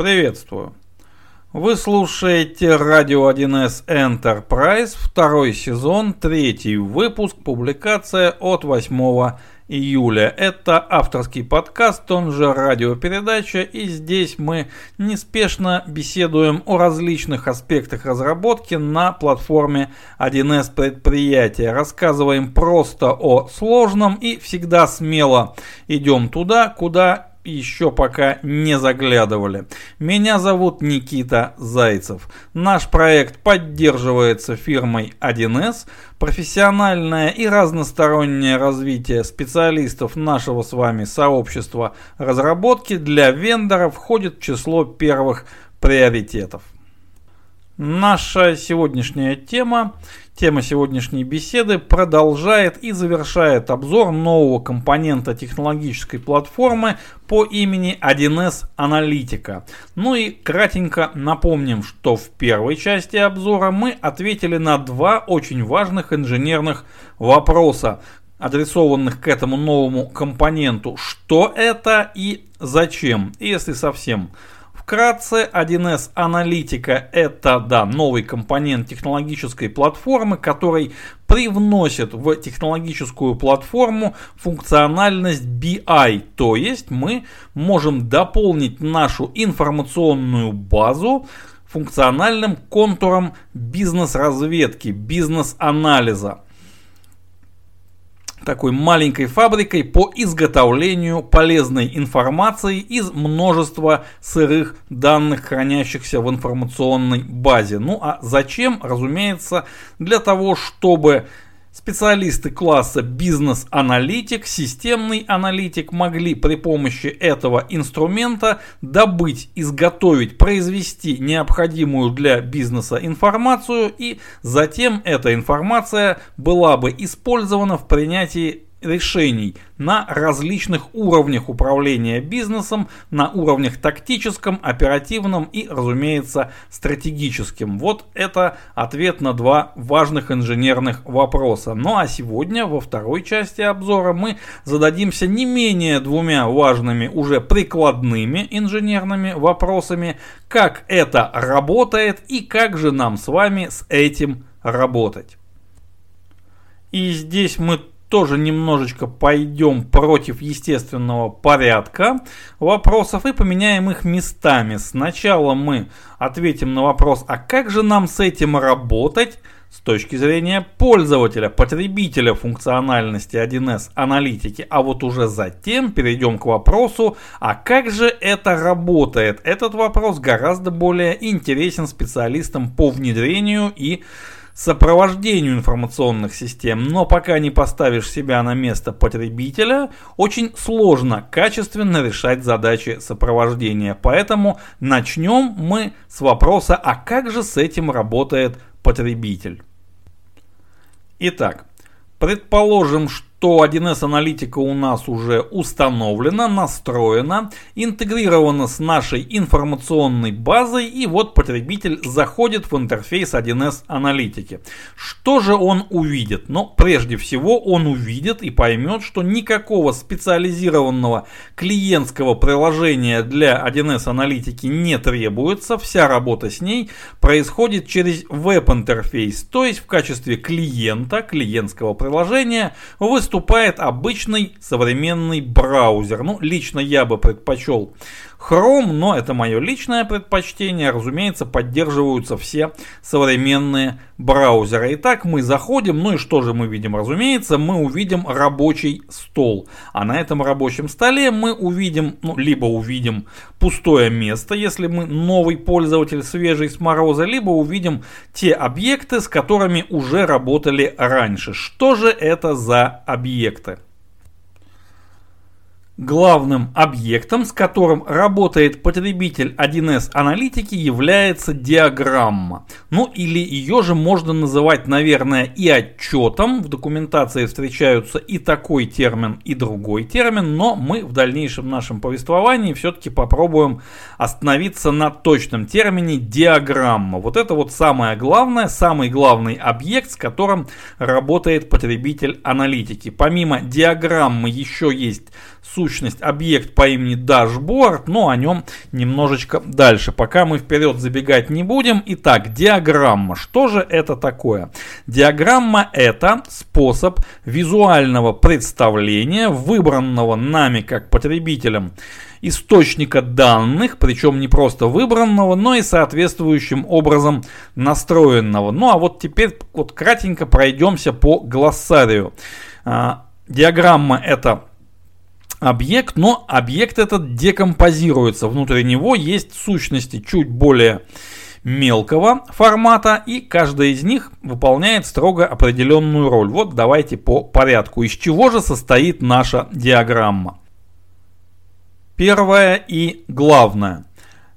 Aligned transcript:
Приветствую. 0.00 0.72
Вы 1.52 1.76
слушаете 1.76 2.76
радио 2.76 3.30
1С 3.30 3.84
Enterprise, 3.86 4.96
второй 4.96 5.52
сезон, 5.52 6.14
третий 6.14 6.78
выпуск, 6.78 7.36
публикация 7.44 8.30
от 8.30 8.64
8 8.64 9.32
июля. 9.68 10.34
Это 10.38 10.82
авторский 10.88 11.44
подкаст, 11.44 12.10
он 12.10 12.32
же 12.32 12.50
радиопередача, 12.50 13.60
и 13.60 13.88
здесь 13.88 14.38
мы 14.38 14.68
неспешно 14.96 15.84
беседуем 15.86 16.62
о 16.64 16.78
различных 16.78 17.46
аспектах 17.46 18.06
разработки 18.06 18.76
на 18.76 19.12
платформе 19.12 19.92
1С 20.18 20.74
предприятия. 20.74 21.72
Рассказываем 21.72 22.54
просто 22.54 23.12
о 23.12 23.48
сложном 23.48 24.14
и 24.14 24.38
всегда 24.38 24.86
смело 24.86 25.54
идем 25.88 26.30
туда, 26.30 26.70
куда 26.70 27.29
еще 27.44 27.90
пока 27.90 28.38
не 28.42 28.78
заглядывали. 28.78 29.66
Меня 29.98 30.38
зовут 30.38 30.82
Никита 30.82 31.54
Зайцев. 31.56 32.28
Наш 32.54 32.88
проект 32.88 33.38
поддерживается 33.38 34.56
фирмой 34.56 35.14
1С. 35.20 35.86
Профессиональное 36.18 37.28
и 37.28 37.46
разностороннее 37.46 38.56
развитие 38.56 39.24
специалистов 39.24 40.16
нашего 40.16 40.62
с 40.62 40.72
вами 40.72 41.04
сообщества 41.04 41.94
разработки 42.18 42.96
для 42.96 43.30
вендоров 43.30 43.94
входит 43.94 44.36
в 44.36 44.42
число 44.42 44.84
первых 44.84 45.46
приоритетов. 45.80 46.62
Наша 47.82 48.56
сегодняшняя 48.56 49.36
тема 49.36 49.94
Тема 50.40 50.62
сегодняшней 50.62 51.22
беседы 51.22 51.78
продолжает 51.78 52.78
и 52.78 52.92
завершает 52.92 53.68
обзор 53.68 54.10
нового 54.10 54.58
компонента 54.58 55.34
технологической 55.34 56.18
платформы 56.18 56.96
по 57.26 57.44
имени 57.44 57.98
1С 58.00 58.64
Аналитика. 58.74 59.66
Ну 59.96 60.14
и 60.14 60.30
кратенько 60.30 61.10
напомним, 61.12 61.82
что 61.82 62.16
в 62.16 62.30
первой 62.30 62.76
части 62.76 63.18
обзора 63.18 63.70
мы 63.70 63.90
ответили 64.00 64.56
на 64.56 64.78
два 64.78 65.18
очень 65.18 65.62
важных 65.62 66.10
инженерных 66.14 66.86
вопроса, 67.18 68.00
адресованных 68.38 69.20
к 69.20 69.28
этому 69.28 69.58
новому 69.58 70.08
компоненту. 70.08 70.96
Что 70.96 71.52
это 71.54 72.12
и 72.14 72.46
зачем, 72.58 73.32
если 73.40 73.74
совсем 73.74 74.30
Вкратце, 74.90 75.48
1С 75.52 76.10
аналитика 76.14 77.08
это, 77.12 77.60
да, 77.60 77.84
новый 77.86 78.24
компонент 78.24 78.88
технологической 78.88 79.68
платформы, 79.68 80.36
который 80.36 80.90
привносит 81.28 82.12
в 82.12 82.34
технологическую 82.34 83.36
платформу 83.36 84.16
функциональность 84.34 85.44
BI, 85.44 86.24
то 86.34 86.56
есть 86.56 86.90
мы 86.90 87.24
можем 87.54 88.08
дополнить 88.08 88.80
нашу 88.80 89.30
информационную 89.36 90.52
базу 90.52 91.28
функциональным 91.66 92.56
контуром 92.56 93.34
бизнес-разведки, 93.54 94.88
бизнес-анализа 94.88 96.40
такой 98.50 98.72
маленькой 98.72 99.26
фабрикой 99.26 99.84
по 99.84 100.10
изготовлению 100.12 101.22
полезной 101.22 101.96
информации 101.96 102.80
из 102.80 103.12
множества 103.12 104.06
сырых 104.20 104.74
данных, 104.88 105.44
хранящихся 105.44 106.20
в 106.20 106.28
информационной 106.28 107.22
базе. 107.22 107.78
Ну 107.78 108.00
а 108.02 108.18
зачем? 108.22 108.80
Разумеется, 108.82 109.66
для 110.00 110.18
того, 110.18 110.56
чтобы 110.56 111.28
Специалисты 111.72 112.50
класса 112.50 113.00
бизнес-аналитик, 113.00 114.44
системный 114.44 115.24
аналитик 115.28 115.92
могли 115.92 116.34
при 116.34 116.56
помощи 116.56 117.06
этого 117.06 117.64
инструмента 117.68 118.60
добыть, 118.82 119.50
изготовить, 119.54 120.36
произвести 120.36 121.18
необходимую 121.18 122.10
для 122.10 122.40
бизнеса 122.40 122.98
информацию 123.00 123.94
и 123.96 124.18
затем 124.42 125.00
эта 125.04 125.32
информация 125.32 126.18
была 126.36 126.76
бы 126.76 126.92
использована 126.98 127.78
в 127.78 127.86
принятии 127.86 128.64
решений 128.80 129.56
на 129.78 130.06
различных 130.08 130.94
уровнях 130.94 131.48
управления 131.48 132.20
бизнесом, 132.20 132.88
на 133.10 133.30
уровнях 133.30 133.78
тактическом, 133.78 134.58
оперативном 134.62 135.44
и, 135.44 135.66
разумеется, 135.68 136.52
стратегическим. 136.68 137.78
Вот 137.78 138.04
это 138.14 138.58
ответ 138.74 139.20
на 139.20 139.32
два 139.32 139.72
важных 139.76 140.30
инженерных 140.30 141.04
вопроса. 141.04 141.74
Ну 141.74 141.96
а 141.96 142.06
сегодня 142.06 142.66
во 142.66 142.80
второй 142.80 143.22
части 143.22 143.62
обзора 143.62 144.12
мы 144.12 144.38
зададимся 144.64 145.26
не 145.26 145.44
менее 145.44 146.00
двумя 146.00 146.46
важными 146.46 147.08
уже 147.08 147.40
прикладными 147.40 148.46
инженерными 148.50 149.32
вопросами, 149.32 150.18
как 150.48 150.84
это 150.88 151.30
работает 151.32 152.22
и 152.28 152.40
как 152.40 152.76
же 152.76 152.92
нам 152.92 153.16
с 153.16 153.28
вами 153.28 153.68
с 153.70 153.84
этим 153.88 154.44
работать. 154.62 155.36
И 156.92 157.12
здесь 157.12 157.58
мы 157.58 157.80
тоже 158.10 158.36
немножечко 158.36 159.06
пойдем 159.06 159.84
против 159.84 160.42
естественного 160.42 161.30
порядка 161.30 162.18
вопросов 162.58 163.24
и 163.24 163.32
поменяем 163.32 163.88
их 163.88 164.04
местами. 164.04 164.76
Сначала 164.76 165.54
мы 165.54 165.88
ответим 166.18 166.74
на 166.74 166.82
вопрос, 166.82 167.24
а 167.28 167.38
как 167.38 167.70
же 167.70 167.82
нам 167.82 168.08
с 168.08 168.18
этим 168.18 168.56
работать 168.56 169.38
с 169.70 169.78
точки 169.78 170.16
зрения 170.16 170.66
пользователя, 170.78 171.48
потребителя 171.48 172.34
функциональности 172.34 173.36
1С 173.36 173.90
аналитики, 173.94 174.66
а 174.68 174.82
вот 174.82 175.04
уже 175.04 175.28
затем 175.28 175.92
перейдем 175.92 176.38
к 176.38 176.46
вопросу, 176.46 177.16
а 177.38 177.54
как 177.54 177.92
же 177.92 178.06
это 178.08 178.56
работает? 178.56 179.40
Этот 179.44 179.74
вопрос 179.74 180.18
гораздо 180.18 180.72
более 180.72 181.16
интересен 181.24 181.86
специалистам 181.86 182.68
по 182.70 182.90
внедрению 182.90 183.72
и 183.76 184.02
сопровождению 184.60 185.54
информационных 185.54 186.34
систем, 186.34 186.84
но 186.84 187.06
пока 187.06 187.38
не 187.38 187.50
поставишь 187.50 188.10
себя 188.10 188.42
на 188.42 188.52
место 188.52 188.92
потребителя, 188.92 189.88
очень 190.18 190.52
сложно 190.54 191.26
качественно 191.30 192.02
решать 192.02 192.44
задачи 192.44 192.98
сопровождения. 193.00 193.96
Поэтому 194.00 194.60
начнем 194.78 195.54
мы 195.56 195.94
с 196.08 196.20
вопроса, 196.20 196.76
а 196.76 196.94
как 196.94 197.30
же 197.30 197.42
с 197.42 197.56
этим 197.56 197.90
работает 197.90 198.58
потребитель? 198.82 199.62
Итак, 201.20 201.64
предположим, 202.18 203.08
что 203.08 203.29
то 203.40 203.64
1С 203.64 204.04
аналитика 204.04 204.58
у 204.58 204.74
нас 204.74 205.08
уже 205.08 205.40
установлена, 205.40 206.46
настроена, 206.46 207.50
интегрирована 207.74 208.66
с 208.66 208.78
нашей 208.78 209.26
информационной 209.30 210.30
базой 210.30 210.86
и 210.86 211.06
вот 211.06 211.32
потребитель 211.34 212.00
заходит 212.04 212.70
в 212.70 212.76
интерфейс 212.76 213.32
1С 213.32 213.84
аналитики. 213.86 214.60
Что 214.94 215.40
же 215.40 215.54
он 215.54 215.86
увидит? 215.88 216.50
Ну, 216.50 216.70
прежде 216.76 217.16
всего 217.16 217.58
он 217.58 217.86
увидит 217.86 218.42
и 218.42 218.50
поймет, 218.50 219.02
что 219.02 219.22
никакого 219.22 219.92
специализированного 219.92 221.26
клиентского 221.54 222.34
приложения 222.34 223.22
для 223.22 223.66
1С 223.66 224.06
аналитики 224.06 224.66
не 224.66 224.98
требуется, 224.98 225.78
вся 225.78 226.08
работа 226.08 226.50
с 226.50 226.60
ней 226.60 226.90
происходит 227.20 227.86
через 227.86 228.24
веб-интерфейс, 228.28 229.44
то 229.44 229.64
есть 229.64 229.78
в 229.78 229.86
качестве 229.86 230.36
клиента, 230.36 231.22
клиентского 231.22 231.94
приложения 231.94 232.74
вы 232.98 233.29
выступает 233.30 233.78
обычный 233.78 234.54
современный 234.58 235.40
браузер. 235.40 236.24
Ну, 236.24 236.38
лично 236.40 236.80
я 236.80 237.04
бы 237.04 237.16
предпочел 237.16 237.92
Chrome, 238.40 238.92
но 238.92 239.16
это 239.16 239.34
мое 239.34 239.60
личное 239.60 240.04
предпочтение. 240.04 240.90
Разумеется, 240.90 241.44
поддерживаются 241.44 242.38
все 242.38 242.72
современные 243.02 244.00
браузеры. 244.16 244.94
Итак, 244.94 245.24
мы 245.24 245.42
заходим, 245.42 245.98
ну 245.98 246.14
и 246.14 246.16
что 246.16 246.40
же 246.40 246.54
мы 246.54 246.66
видим? 246.66 246.96
Разумеется, 246.96 247.58
мы 247.58 247.76
увидим 247.76 248.26
рабочий 248.26 249.02
стол. 249.08 249.68
А 249.92 250.04
на 250.04 250.18
этом 250.18 250.42
рабочем 250.42 250.88
столе 250.88 251.30
мы 251.30 251.52
увидим, 251.52 252.16
ну, 252.22 252.36
либо 252.36 252.64
увидим 252.64 253.26
пустое 253.58 254.10
место, 254.10 254.54
если 254.54 254.86
мы 254.86 255.04
новый 255.06 255.56
пользователь, 255.56 256.22
свежий 256.22 256.70
с 256.70 256.80
мороза, 256.80 257.24
либо 257.24 257.50
увидим 257.50 258.02
те 258.32 258.52
объекты, 258.52 259.20
с 259.20 259.28
которыми 259.28 259.84
уже 259.90 260.24
работали 260.24 260.94
раньше. 260.96 261.52
Что 261.52 261.94
же 261.94 262.08
это 262.08 262.54
за 262.54 262.86
объекты? 263.06 263.78
Главным 266.00 266.70
объектом, 266.74 267.44
с 267.44 267.52
которым 267.52 268.04
работает 268.06 268.82
потребитель 268.82 269.54
1С 269.58 270.08
аналитики, 270.14 270.74
является 270.74 271.52
диаграмма. 271.52 272.64
Ну 272.88 273.04
или 273.14 273.38
ее 273.38 273.82
же 273.82 273.94
можно 273.94 274.32
называть, 274.32 274.86
наверное, 274.86 275.44
и 275.44 275.68
отчетом. 275.68 276.62
В 276.62 276.68
документации 276.68 277.44
встречаются 277.44 278.16
и 278.16 278.38
такой 278.38 278.86
термин, 278.86 279.42
и 279.44 279.54
другой 279.54 280.04
термин, 280.04 280.56
но 280.56 280.74
мы 280.74 281.04
в 281.04 281.12
дальнейшем 281.12 281.68
нашем 281.68 282.00
повествовании 282.00 282.72
все-таки 282.72 283.10
попробуем 283.10 283.82
остановиться 284.16 284.92
на 284.92 285.10
точном 285.10 285.66
термине 285.66 286.16
диаграмма. 286.16 287.18
Вот 287.18 287.36
это 287.36 287.52
вот 287.52 287.72
самое 287.72 288.16
главное, 288.16 288.68
самый 288.68 289.10
главный 289.10 289.52
объект, 289.52 290.12
с 290.12 290.16
которым 290.16 290.66
работает 290.96 291.68
потребитель 291.68 292.40
аналитики. 292.42 293.10
Помимо 293.10 293.60
диаграммы 293.60 294.48
еще 294.48 294.90
есть 294.94 295.24
сущность 295.62 296.20
объект 296.22 296.74
по 296.74 296.88
имени 296.88 297.16
Dashboard, 297.16 298.04
но 298.06 298.28
о 298.28 298.36
нем 298.36 298.64
немножечко 298.92 299.60
дальше. 299.64 300.12
Пока 300.12 300.44
мы 300.44 300.58
вперед 300.58 300.98
забегать 300.98 301.50
не 301.50 301.62
будем. 301.62 302.02
Итак, 302.06 302.52
диаграмма. 302.52 303.36
Что 303.36 303.68
же 303.68 303.86
это 303.88 304.16
такое? 304.16 304.70
Диаграмма 305.06 305.90
это 305.92 306.42
способ 306.48 307.20
визуального 307.44 308.32
представления 308.32 309.48
выбранного 309.48 310.36
нами 310.36 310.80
как 310.80 311.10
потребителем 311.10 311.92
источника 312.42 313.20
данных, 313.20 313.98
причем 313.98 314.40
не 314.40 314.48
просто 314.48 314.86
выбранного, 314.86 315.54
но 315.54 315.74
и 315.74 315.82
соответствующим 315.82 316.86
образом 316.88 317.42
настроенного. 317.74 318.70
Ну 318.70 318.90
а 318.90 318.98
вот 318.98 319.20
теперь 319.20 319.58
вот 319.72 319.92
кратенько 319.92 320.46
пройдемся 320.46 321.12
по 321.12 321.40
глоссарию. 321.40 322.32
А, 322.84 323.26
диаграмма 323.46 324.16
это 324.24 324.64
объект, 325.60 326.16
но 326.16 326.44
объект 326.48 326.98
этот 326.98 327.34
декомпозируется. 327.34 328.48
Внутри 328.48 328.82
него 328.82 329.14
есть 329.14 329.54
сущности 329.54 330.20
чуть 330.20 330.48
более 330.48 331.02
мелкого 331.62 332.46
формата, 332.48 333.22
и 333.26 333.40
каждая 333.40 333.88
из 333.88 334.02
них 334.02 334.32
выполняет 334.42 335.06
строго 335.06 335.46
определенную 335.46 336.28
роль. 336.30 336.48
Вот 336.48 336.74
давайте 336.74 337.16
по 337.16 337.44
порядку. 337.44 338.02
Из 338.02 338.12
чего 338.12 338.50
же 338.50 338.60
состоит 338.60 339.20
наша 339.22 339.68
диаграмма? 339.70 340.58
Первое 342.16 342.76
и 342.76 343.24
главное. 343.28 344.04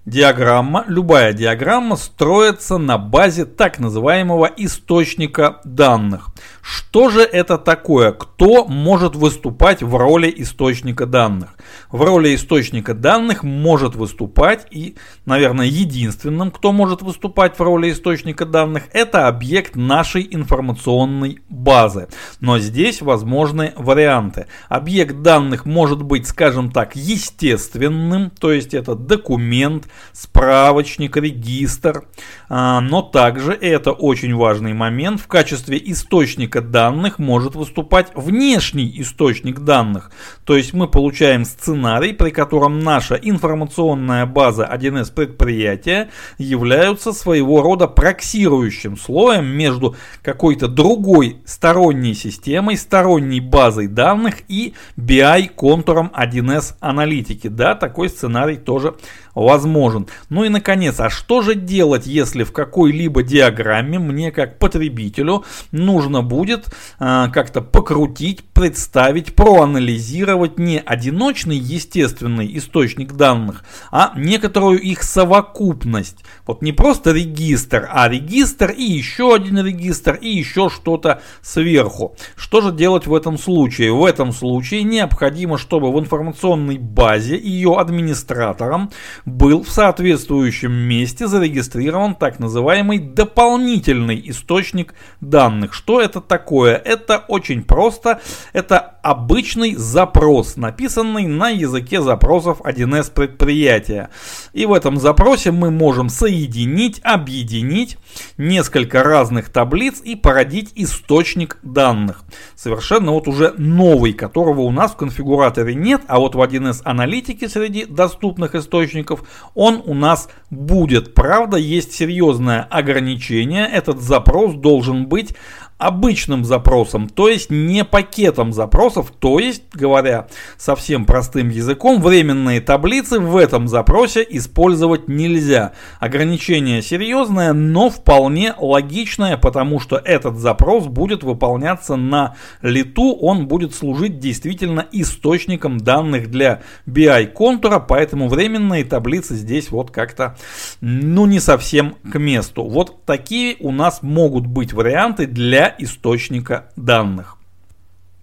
Диаграмма, 0.06 0.84
любая 0.88 1.32
диаграмма 1.32 1.96
строится 1.96 2.78
на 2.78 2.98
базе 2.98 3.46
так 3.46 3.80
называемого 3.80 4.52
источника 4.58 5.62
данных. 5.64 6.33
Что 6.62 7.10
же 7.10 7.22
это 7.22 7.57
такое? 7.57 8.12
Кто 8.12 8.66
может 8.66 9.16
выступать 9.16 9.84
в 9.84 9.95
роли 9.95 10.34
источника 10.38 11.06
данных? 11.06 11.56
В 11.92 12.01
роли 12.01 12.36
источника 12.36 12.94
данных 12.94 13.44
может 13.44 13.95
выступать 13.95 14.68
и, 14.72 14.95
наверное, 15.25 15.66
единственным, 15.66 16.51
кто 16.51 16.72
может 16.72 17.01
выступать 17.01 17.57
в 17.57 17.62
роли 17.62 17.92
источника 17.92 18.45
данных, 18.45 18.84
это 18.94 19.28
объект 19.28 19.75
нашей 19.75 20.28
информационной 20.31 21.40
базы. 21.50 22.07
Но 22.40 22.60
здесь 22.60 23.01
возможны 23.01 23.74
варианты. 23.75 24.48
Объект 24.69 25.22
данных 25.22 25.66
может 25.66 26.01
быть, 26.01 26.28
скажем 26.28 26.72
так, 26.72 26.96
естественным, 26.96 28.30
то 28.30 28.51
есть 28.51 28.74
это 28.74 28.96
документ, 28.96 29.88
справочник, 30.12 31.18
регистр, 31.18 32.06
а, 32.48 32.80
но 32.80 33.01
также, 33.01 33.54
это 33.54 33.92
очень 33.92 34.36
важный 34.36 34.74
момент, 34.74 35.19
в 35.19 35.28
качестве 35.28 35.81
источника 35.84 36.33
данных 36.62 37.20
может 37.20 37.56
выступать 37.56 38.12
внешний 38.16 38.94
источник 39.02 39.60
данных. 39.60 40.12
То 40.46 40.56
есть 40.56 40.74
мы 40.74 40.88
получаем 40.88 41.46
сценарий, 41.46 42.14
при 42.14 42.30
котором 42.30 42.80
наша 42.80 43.16
информационная 43.16 44.26
база 44.26 44.70
1С 44.72 45.14
предприятия 45.14 46.10
являются 46.38 47.14
своего 47.14 47.62
рода 47.62 47.88
проксирующим 47.88 48.98
слоем 48.98 49.46
между 49.46 49.96
какой-то 50.22 50.68
другой 50.68 51.38
сторонней 51.46 52.14
системой, 52.14 52.78
сторонней 52.78 53.40
базой 53.40 53.88
данных 53.88 54.42
и 54.48 54.74
BI-контуром 54.98 56.12
1С 56.14 56.76
аналитики. 56.80 57.48
Да, 57.48 57.76
такой 57.76 58.10
сценарий 58.10 58.58
тоже 58.58 58.96
возможен. 59.36 60.08
Ну 60.30 60.44
и 60.44 60.50
наконец, 60.50 61.00
а 61.00 61.10
что 61.10 61.42
же 61.42 61.56
делать, 61.56 62.06
если 62.06 62.44
в 62.44 62.52
какой-либо 62.52 63.24
диаграмме 63.24 64.00
мне 64.00 64.32
как 64.32 64.60
потребителю 64.60 65.44
нужно 65.72 66.22
будет 66.22 66.68
э, 67.00 67.28
как-то 67.34 67.62
покрутить, 67.62 68.44
представить, 68.44 69.36
проанализировать 69.36 70.60
не 70.60 70.80
одиночный 70.80 71.58
естественный 71.58 72.58
источник 72.58 73.14
данных, 73.14 73.64
а 73.92 74.14
некоторую 74.16 74.80
их 74.80 75.04
совокупность. 75.04 76.24
Вот 76.46 76.62
не 76.62 76.72
просто 76.72 77.12
регистр, 77.12 77.90
а 77.92 78.08
регистр 78.10 78.72
и 78.72 78.84
еще 78.84 79.34
один 79.34 79.66
регистр 79.66 80.16
и 80.16 80.30
еще 80.30 80.70
что-то 80.70 81.22
сверху. 81.42 82.16
Что 82.36 82.62
же 82.62 82.72
делать 82.72 83.08
в 83.08 83.16
этом 83.16 83.38
случае? 83.38 83.94
В 83.94 84.06
этом 84.06 84.32
случае 84.32 84.84
необходимо, 84.84 85.58
чтобы 85.58 85.92
в 85.92 86.00
информационной 86.00 86.78
базе 86.78 87.38
ее 87.38 87.76
администратором 87.78 88.92
был 89.25 89.64
в 89.64 89.70
соответствующем 89.70 90.72
месте 90.72 91.28
зарегистрирован 91.28 92.16
так 92.16 92.40
называемый 92.40 93.00
дополнительный 93.00 94.22
источник 94.30 94.94
данных. 95.22 95.74
Что 95.74 96.02
это 96.02 96.22
такое? 96.22 96.75
Это 96.75 97.24
очень 97.28 97.64
просто. 97.64 98.22
Это 98.52 98.93
обычный 99.04 99.76
запрос, 99.76 100.56
написанный 100.56 101.28
на 101.28 101.50
языке 101.50 102.02
запросов 102.02 102.62
1С 102.62 103.12
предприятия. 103.12 104.10
И 104.54 104.66
в 104.66 104.74
этом 104.74 104.98
запросе 104.98 105.52
мы 105.52 105.70
можем 105.70 106.10
соединить, 106.10 107.02
объединить 107.04 107.98
несколько 108.38 109.04
разных 109.04 109.50
таблиц 109.50 110.02
и 110.02 110.16
породить 110.16 110.72
источник 110.76 111.60
данных. 111.64 112.24
Совершенно 112.56 113.12
вот 113.12 113.28
уже 113.28 113.54
новый, 113.58 114.14
которого 114.14 114.62
у 114.62 114.72
нас 114.72 114.94
в 114.94 114.96
конфигураторе 114.96 115.76
нет, 115.76 116.02
а 116.08 116.20
вот 116.20 116.36
в 116.36 116.42
1С 116.42 116.82
аналитике 116.86 117.50
среди 117.50 117.86
доступных 117.86 118.56
источников 118.56 119.24
он 119.54 119.82
у 119.86 119.94
нас 119.94 120.30
будет. 120.50 121.14
Правда, 121.14 121.58
есть 121.58 121.92
серьезное 121.94 122.62
ограничение. 122.70 123.68
Этот 123.68 124.02
запрос 124.02 124.54
должен 124.54 125.08
быть 125.08 125.36
обычным 125.84 126.46
запросом, 126.46 127.10
то 127.10 127.28
есть 127.28 127.50
не 127.50 127.84
пакетом 127.84 128.54
запросов, 128.54 129.12
то 129.18 129.40
есть, 129.40 129.64
говоря 129.74 130.28
совсем 130.58 131.06
простым 131.06 131.50
языком, 131.50 132.02
временные 132.02 132.62
таблицы 132.62 133.20
в 133.20 133.36
этом 133.36 133.68
запросе 133.68 134.26
использовать 134.30 135.08
нельзя. 135.08 135.74
Ограничение 136.00 136.82
серьезное, 136.82 137.54
но 137.54 137.90
вполне 137.90 138.54
логичное, 138.58 139.36
потому 139.38 139.80
что 139.80 139.98
этот 139.98 140.38
запрос 140.38 140.86
будет 140.86 141.24
выполняться 141.24 141.96
на 141.96 142.36
лету, 142.62 143.16
он 143.16 143.48
будет 143.48 143.76
служить 143.76 144.20
действительно 144.20 144.88
источником 144.92 145.80
данных 145.80 146.32
для 146.32 146.62
BI-контура, 146.88 147.80
поэтому 147.80 148.30
временные 148.30 148.86
таблицы 148.86 149.36
здесь 149.36 149.70
вот 149.70 149.92
как-то, 149.92 150.38
ну, 150.80 151.26
не 151.26 151.40
совсем 151.40 151.96
к 152.10 152.18
месту. 152.18 152.64
Вот 152.64 153.06
такие 153.06 153.58
у 153.60 153.72
нас 153.72 154.02
могут 154.02 154.48
быть 154.48 154.72
варианты 154.72 155.28
для 155.28 155.73
источника 155.78 156.72
данных. 156.75 157.38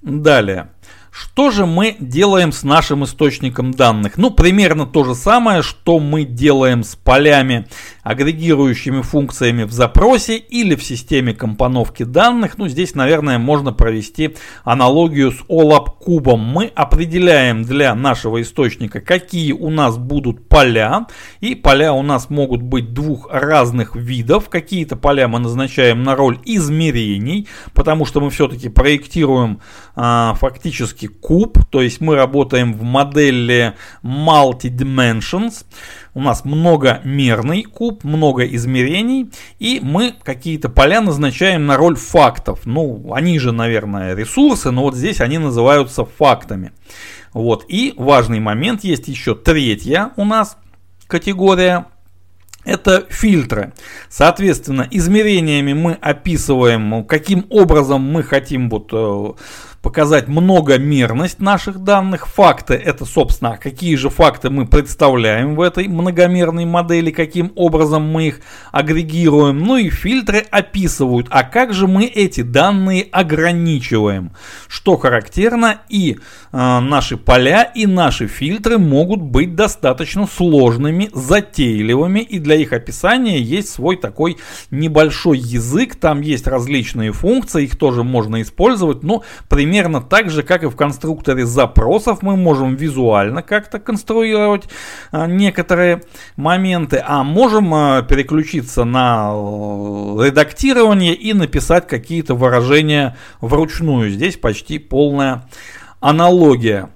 Далее. 0.02 0.70
Что 1.10 1.50
же 1.50 1.66
мы 1.66 1.96
делаем 1.98 2.52
с 2.52 2.62
нашим 2.62 3.04
источником 3.04 3.72
данных? 3.72 4.16
Ну, 4.16 4.30
примерно 4.30 4.86
то 4.86 5.04
же 5.04 5.14
самое, 5.14 5.62
что 5.62 5.98
мы 5.98 6.24
делаем 6.24 6.84
с 6.84 6.94
полями, 6.94 7.66
агрегирующими 8.02 9.02
функциями 9.02 9.64
в 9.64 9.72
запросе 9.72 10.36
или 10.36 10.76
в 10.76 10.84
системе 10.84 11.34
компоновки 11.34 12.04
данных. 12.04 12.58
Ну, 12.58 12.68
здесь, 12.68 12.94
наверное, 12.94 13.38
можно 13.38 13.72
провести 13.72 14.36
аналогию 14.64 15.32
с 15.32 15.40
OLAP 15.48 15.98
кубом. 15.98 16.40
Мы 16.40 16.66
определяем 16.74 17.64
для 17.64 17.94
нашего 17.94 18.40
источника, 18.40 19.00
какие 19.00 19.52
у 19.52 19.70
нас 19.70 19.98
будут 19.98 20.48
поля. 20.48 21.06
И 21.40 21.54
поля 21.54 21.92
у 21.92 22.02
нас 22.02 22.30
могут 22.30 22.62
быть 22.62 22.94
двух 22.94 23.28
разных 23.30 23.96
видов. 23.96 24.48
Какие-то 24.48 24.96
поля 24.96 25.26
мы 25.26 25.40
назначаем 25.40 26.04
на 26.04 26.14
роль 26.14 26.38
измерений, 26.44 27.48
потому 27.74 28.04
что 28.06 28.20
мы 28.20 28.30
все-таки 28.30 28.68
проектируем 28.68 29.60
фактически 30.00 31.06
куб, 31.06 31.58
то 31.70 31.82
есть 31.82 32.00
мы 32.00 32.16
работаем 32.16 32.72
в 32.72 32.82
модели 32.82 33.74
multi-dimensions. 34.02 35.64
У 36.14 36.20
нас 36.20 36.44
многомерный 36.44 37.64
куб, 37.64 38.02
много 38.04 38.44
измерений, 38.44 39.30
и 39.58 39.80
мы 39.82 40.14
какие-то 40.22 40.68
поля 40.68 41.00
назначаем 41.00 41.66
на 41.66 41.76
роль 41.76 41.96
фактов. 41.96 42.60
Ну, 42.64 43.12
они 43.12 43.38
же, 43.38 43.52
наверное, 43.52 44.14
ресурсы, 44.14 44.70
но 44.70 44.82
вот 44.82 44.96
здесь 44.96 45.20
они 45.20 45.38
называются 45.38 46.04
фактами. 46.04 46.72
Вот. 47.32 47.64
И 47.68 47.94
важный 47.96 48.40
момент, 48.40 48.84
есть 48.84 49.08
еще 49.08 49.34
третья 49.34 50.12
у 50.16 50.24
нас 50.24 50.56
категория 51.06 51.86
это 52.64 53.06
фильтры. 53.08 53.72
Соответственно, 54.08 54.86
измерениями 54.90 55.72
мы 55.72 55.94
описываем, 55.94 57.04
каким 57.04 57.46
образом 57.48 58.02
мы 58.02 58.22
хотим 58.22 58.68
вот 58.68 58.90
э, 58.92 59.32
показать 59.82 60.28
многомерность 60.28 61.40
наших 61.40 61.78
данных. 61.78 62.26
Факты 62.28 62.74
это, 62.74 63.04
собственно, 63.04 63.56
какие 63.56 63.96
же 63.96 64.10
факты 64.10 64.50
мы 64.50 64.66
представляем 64.66 65.54
в 65.56 65.60
этой 65.62 65.88
многомерной 65.88 66.66
модели, 66.66 67.10
каким 67.10 67.52
образом 67.54 68.02
мы 68.02 68.28
их 68.28 68.40
агрегируем. 68.72 69.58
Ну 69.58 69.76
и 69.76 69.88
фильтры 69.88 70.44
описывают, 70.50 71.28
а 71.30 71.44
как 71.44 71.72
же 71.72 71.86
мы 71.86 72.04
эти 72.04 72.42
данные 72.42 73.08
ограничиваем. 73.10 74.32
Что 74.68 74.96
характерно, 74.96 75.80
и 75.88 76.18
э, 76.52 76.80
наши 76.80 77.16
поля, 77.16 77.62
и 77.62 77.86
наши 77.86 78.26
фильтры 78.26 78.76
могут 78.76 79.22
быть 79.22 79.54
достаточно 79.54 80.26
сложными, 80.26 81.08
затейливыми, 81.14 82.20
и 82.20 82.38
для 82.38 82.56
их 82.56 82.72
описания 82.74 83.40
есть 83.40 83.70
свой 83.70 83.96
такой 83.96 84.36
небольшой 84.70 85.38
язык, 85.38 85.96
там 85.96 86.20
есть 86.20 86.46
различные 86.46 87.12
функции, 87.12 87.64
их 87.64 87.76
тоже 87.76 88.04
можно 88.04 88.42
использовать, 88.42 89.02
но 89.02 89.22
примерно 89.48 89.69
примерно 89.70 90.00
так 90.00 90.30
же, 90.30 90.42
как 90.42 90.64
и 90.64 90.66
в 90.66 90.74
конструкторе 90.74 91.46
запросов, 91.46 92.22
мы 92.22 92.36
можем 92.36 92.74
визуально 92.74 93.40
как-то 93.40 93.78
конструировать 93.78 94.64
а, 95.12 95.28
некоторые 95.28 96.02
моменты, 96.34 97.00
а 97.06 97.22
можем 97.22 97.72
а, 97.72 98.02
переключиться 98.02 98.82
на 98.82 99.30
э, 99.32 100.26
редактирование 100.26 101.14
и 101.14 101.32
написать 101.34 101.86
какие-то 101.86 102.34
выражения 102.34 103.16
вручную. 103.40 104.10
Здесь 104.10 104.36
почти 104.36 104.80
полная 104.80 105.48
аналогия. 106.00 106.90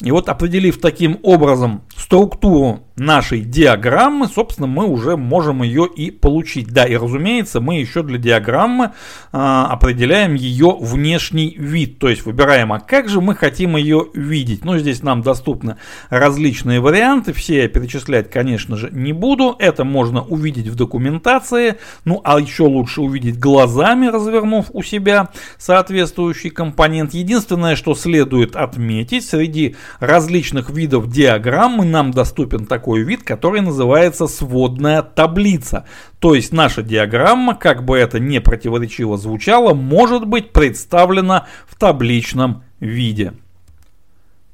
И 0.00 0.12
вот 0.12 0.28
определив 0.28 0.80
таким 0.80 1.18
образом 1.24 1.82
структуру 1.96 2.84
нашей 2.94 3.40
диаграммы, 3.40 4.28
собственно, 4.28 4.68
мы 4.68 4.86
уже 4.86 5.16
можем 5.16 5.64
ее 5.64 5.86
и 5.86 6.12
получить. 6.12 6.68
Да, 6.68 6.84
и 6.84 6.96
разумеется, 6.96 7.60
мы 7.60 7.80
еще 7.80 8.04
для 8.04 8.18
диаграммы 8.18 8.92
а, 9.32 9.66
определяем 9.66 10.34
ее 10.34 10.76
внешний 10.80 11.54
вид, 11.58 11.98
то 11.98 12.08
есть 12.08 12.24
выбираем, 12.26 12.72
а 12.72 12.80
как 12.80 13.08
же 13.08 13.20
мы 13.20 13.34
хотим 13.34 13.76
ее 13.76 14.06
видеть. 14.14 14.64
Ну, 14.64 14.78
здесь 14.78 15.02
нам 15.02 15.22
доступны 15.22 15.76
различные 16.10 16.80
варианты, 16.80 17.32
все 17.32 17.62
я 17.62 17.68
перечислять, 17.68 18.30
конечно 18.30 18.76
же, 18.76 18.90
не 18.92 19.12
буду. 19.12 19.56
Это 19.58 19.84
можно 19.84 20.22
увидеть 20.22 20.68
в 20.68 20.76
документации, 20.76 21.76
ну, 22.04 22.20
а 22.24 22.40
еще 22.40 22.64
лучше 22.64 23.00
увидеть 23.00 23.38
глазами, 23.38 24.06
развернув 24.06 24.66
у 24.72 24.82
себя 24.82 25.30
соответствующий 25.56 26.50
компонент. 26.50 27.14
Единственное, 27.14 27.74
что 27.74 27.94
следует 27.94 28.54
отметить, 28.54 29.24
среди 29.24 29.76
различных 30.00 30.70
видов 30.70 31.10
диаграммы 31.10 31.84
нам 31.84 32.10
доступен 32.10 32.66
такой 32.66 33.02
вид, 33.02 33.22
который 33.22 33.60
называется 33.60 34.26
сводная 34.26 35.02
таблица. 35.02 35.84
То 36.18 36.34
есть 36.34 36.52
наша 36.52 36.82
диаграмма, 36.82 37.54
как 37.54 37.84
бы 37.84 37.96
это 37.96 38.18
не 38.18 38.40
противоречиво 38.40 39.16
звучало, 39.16 39.74
может 39.74 40.26
быть 40.26 40.52
представлена 40.52 41.46
в 41.66 41.76
табличном 41.76 42.62
виде. 42.80 43.32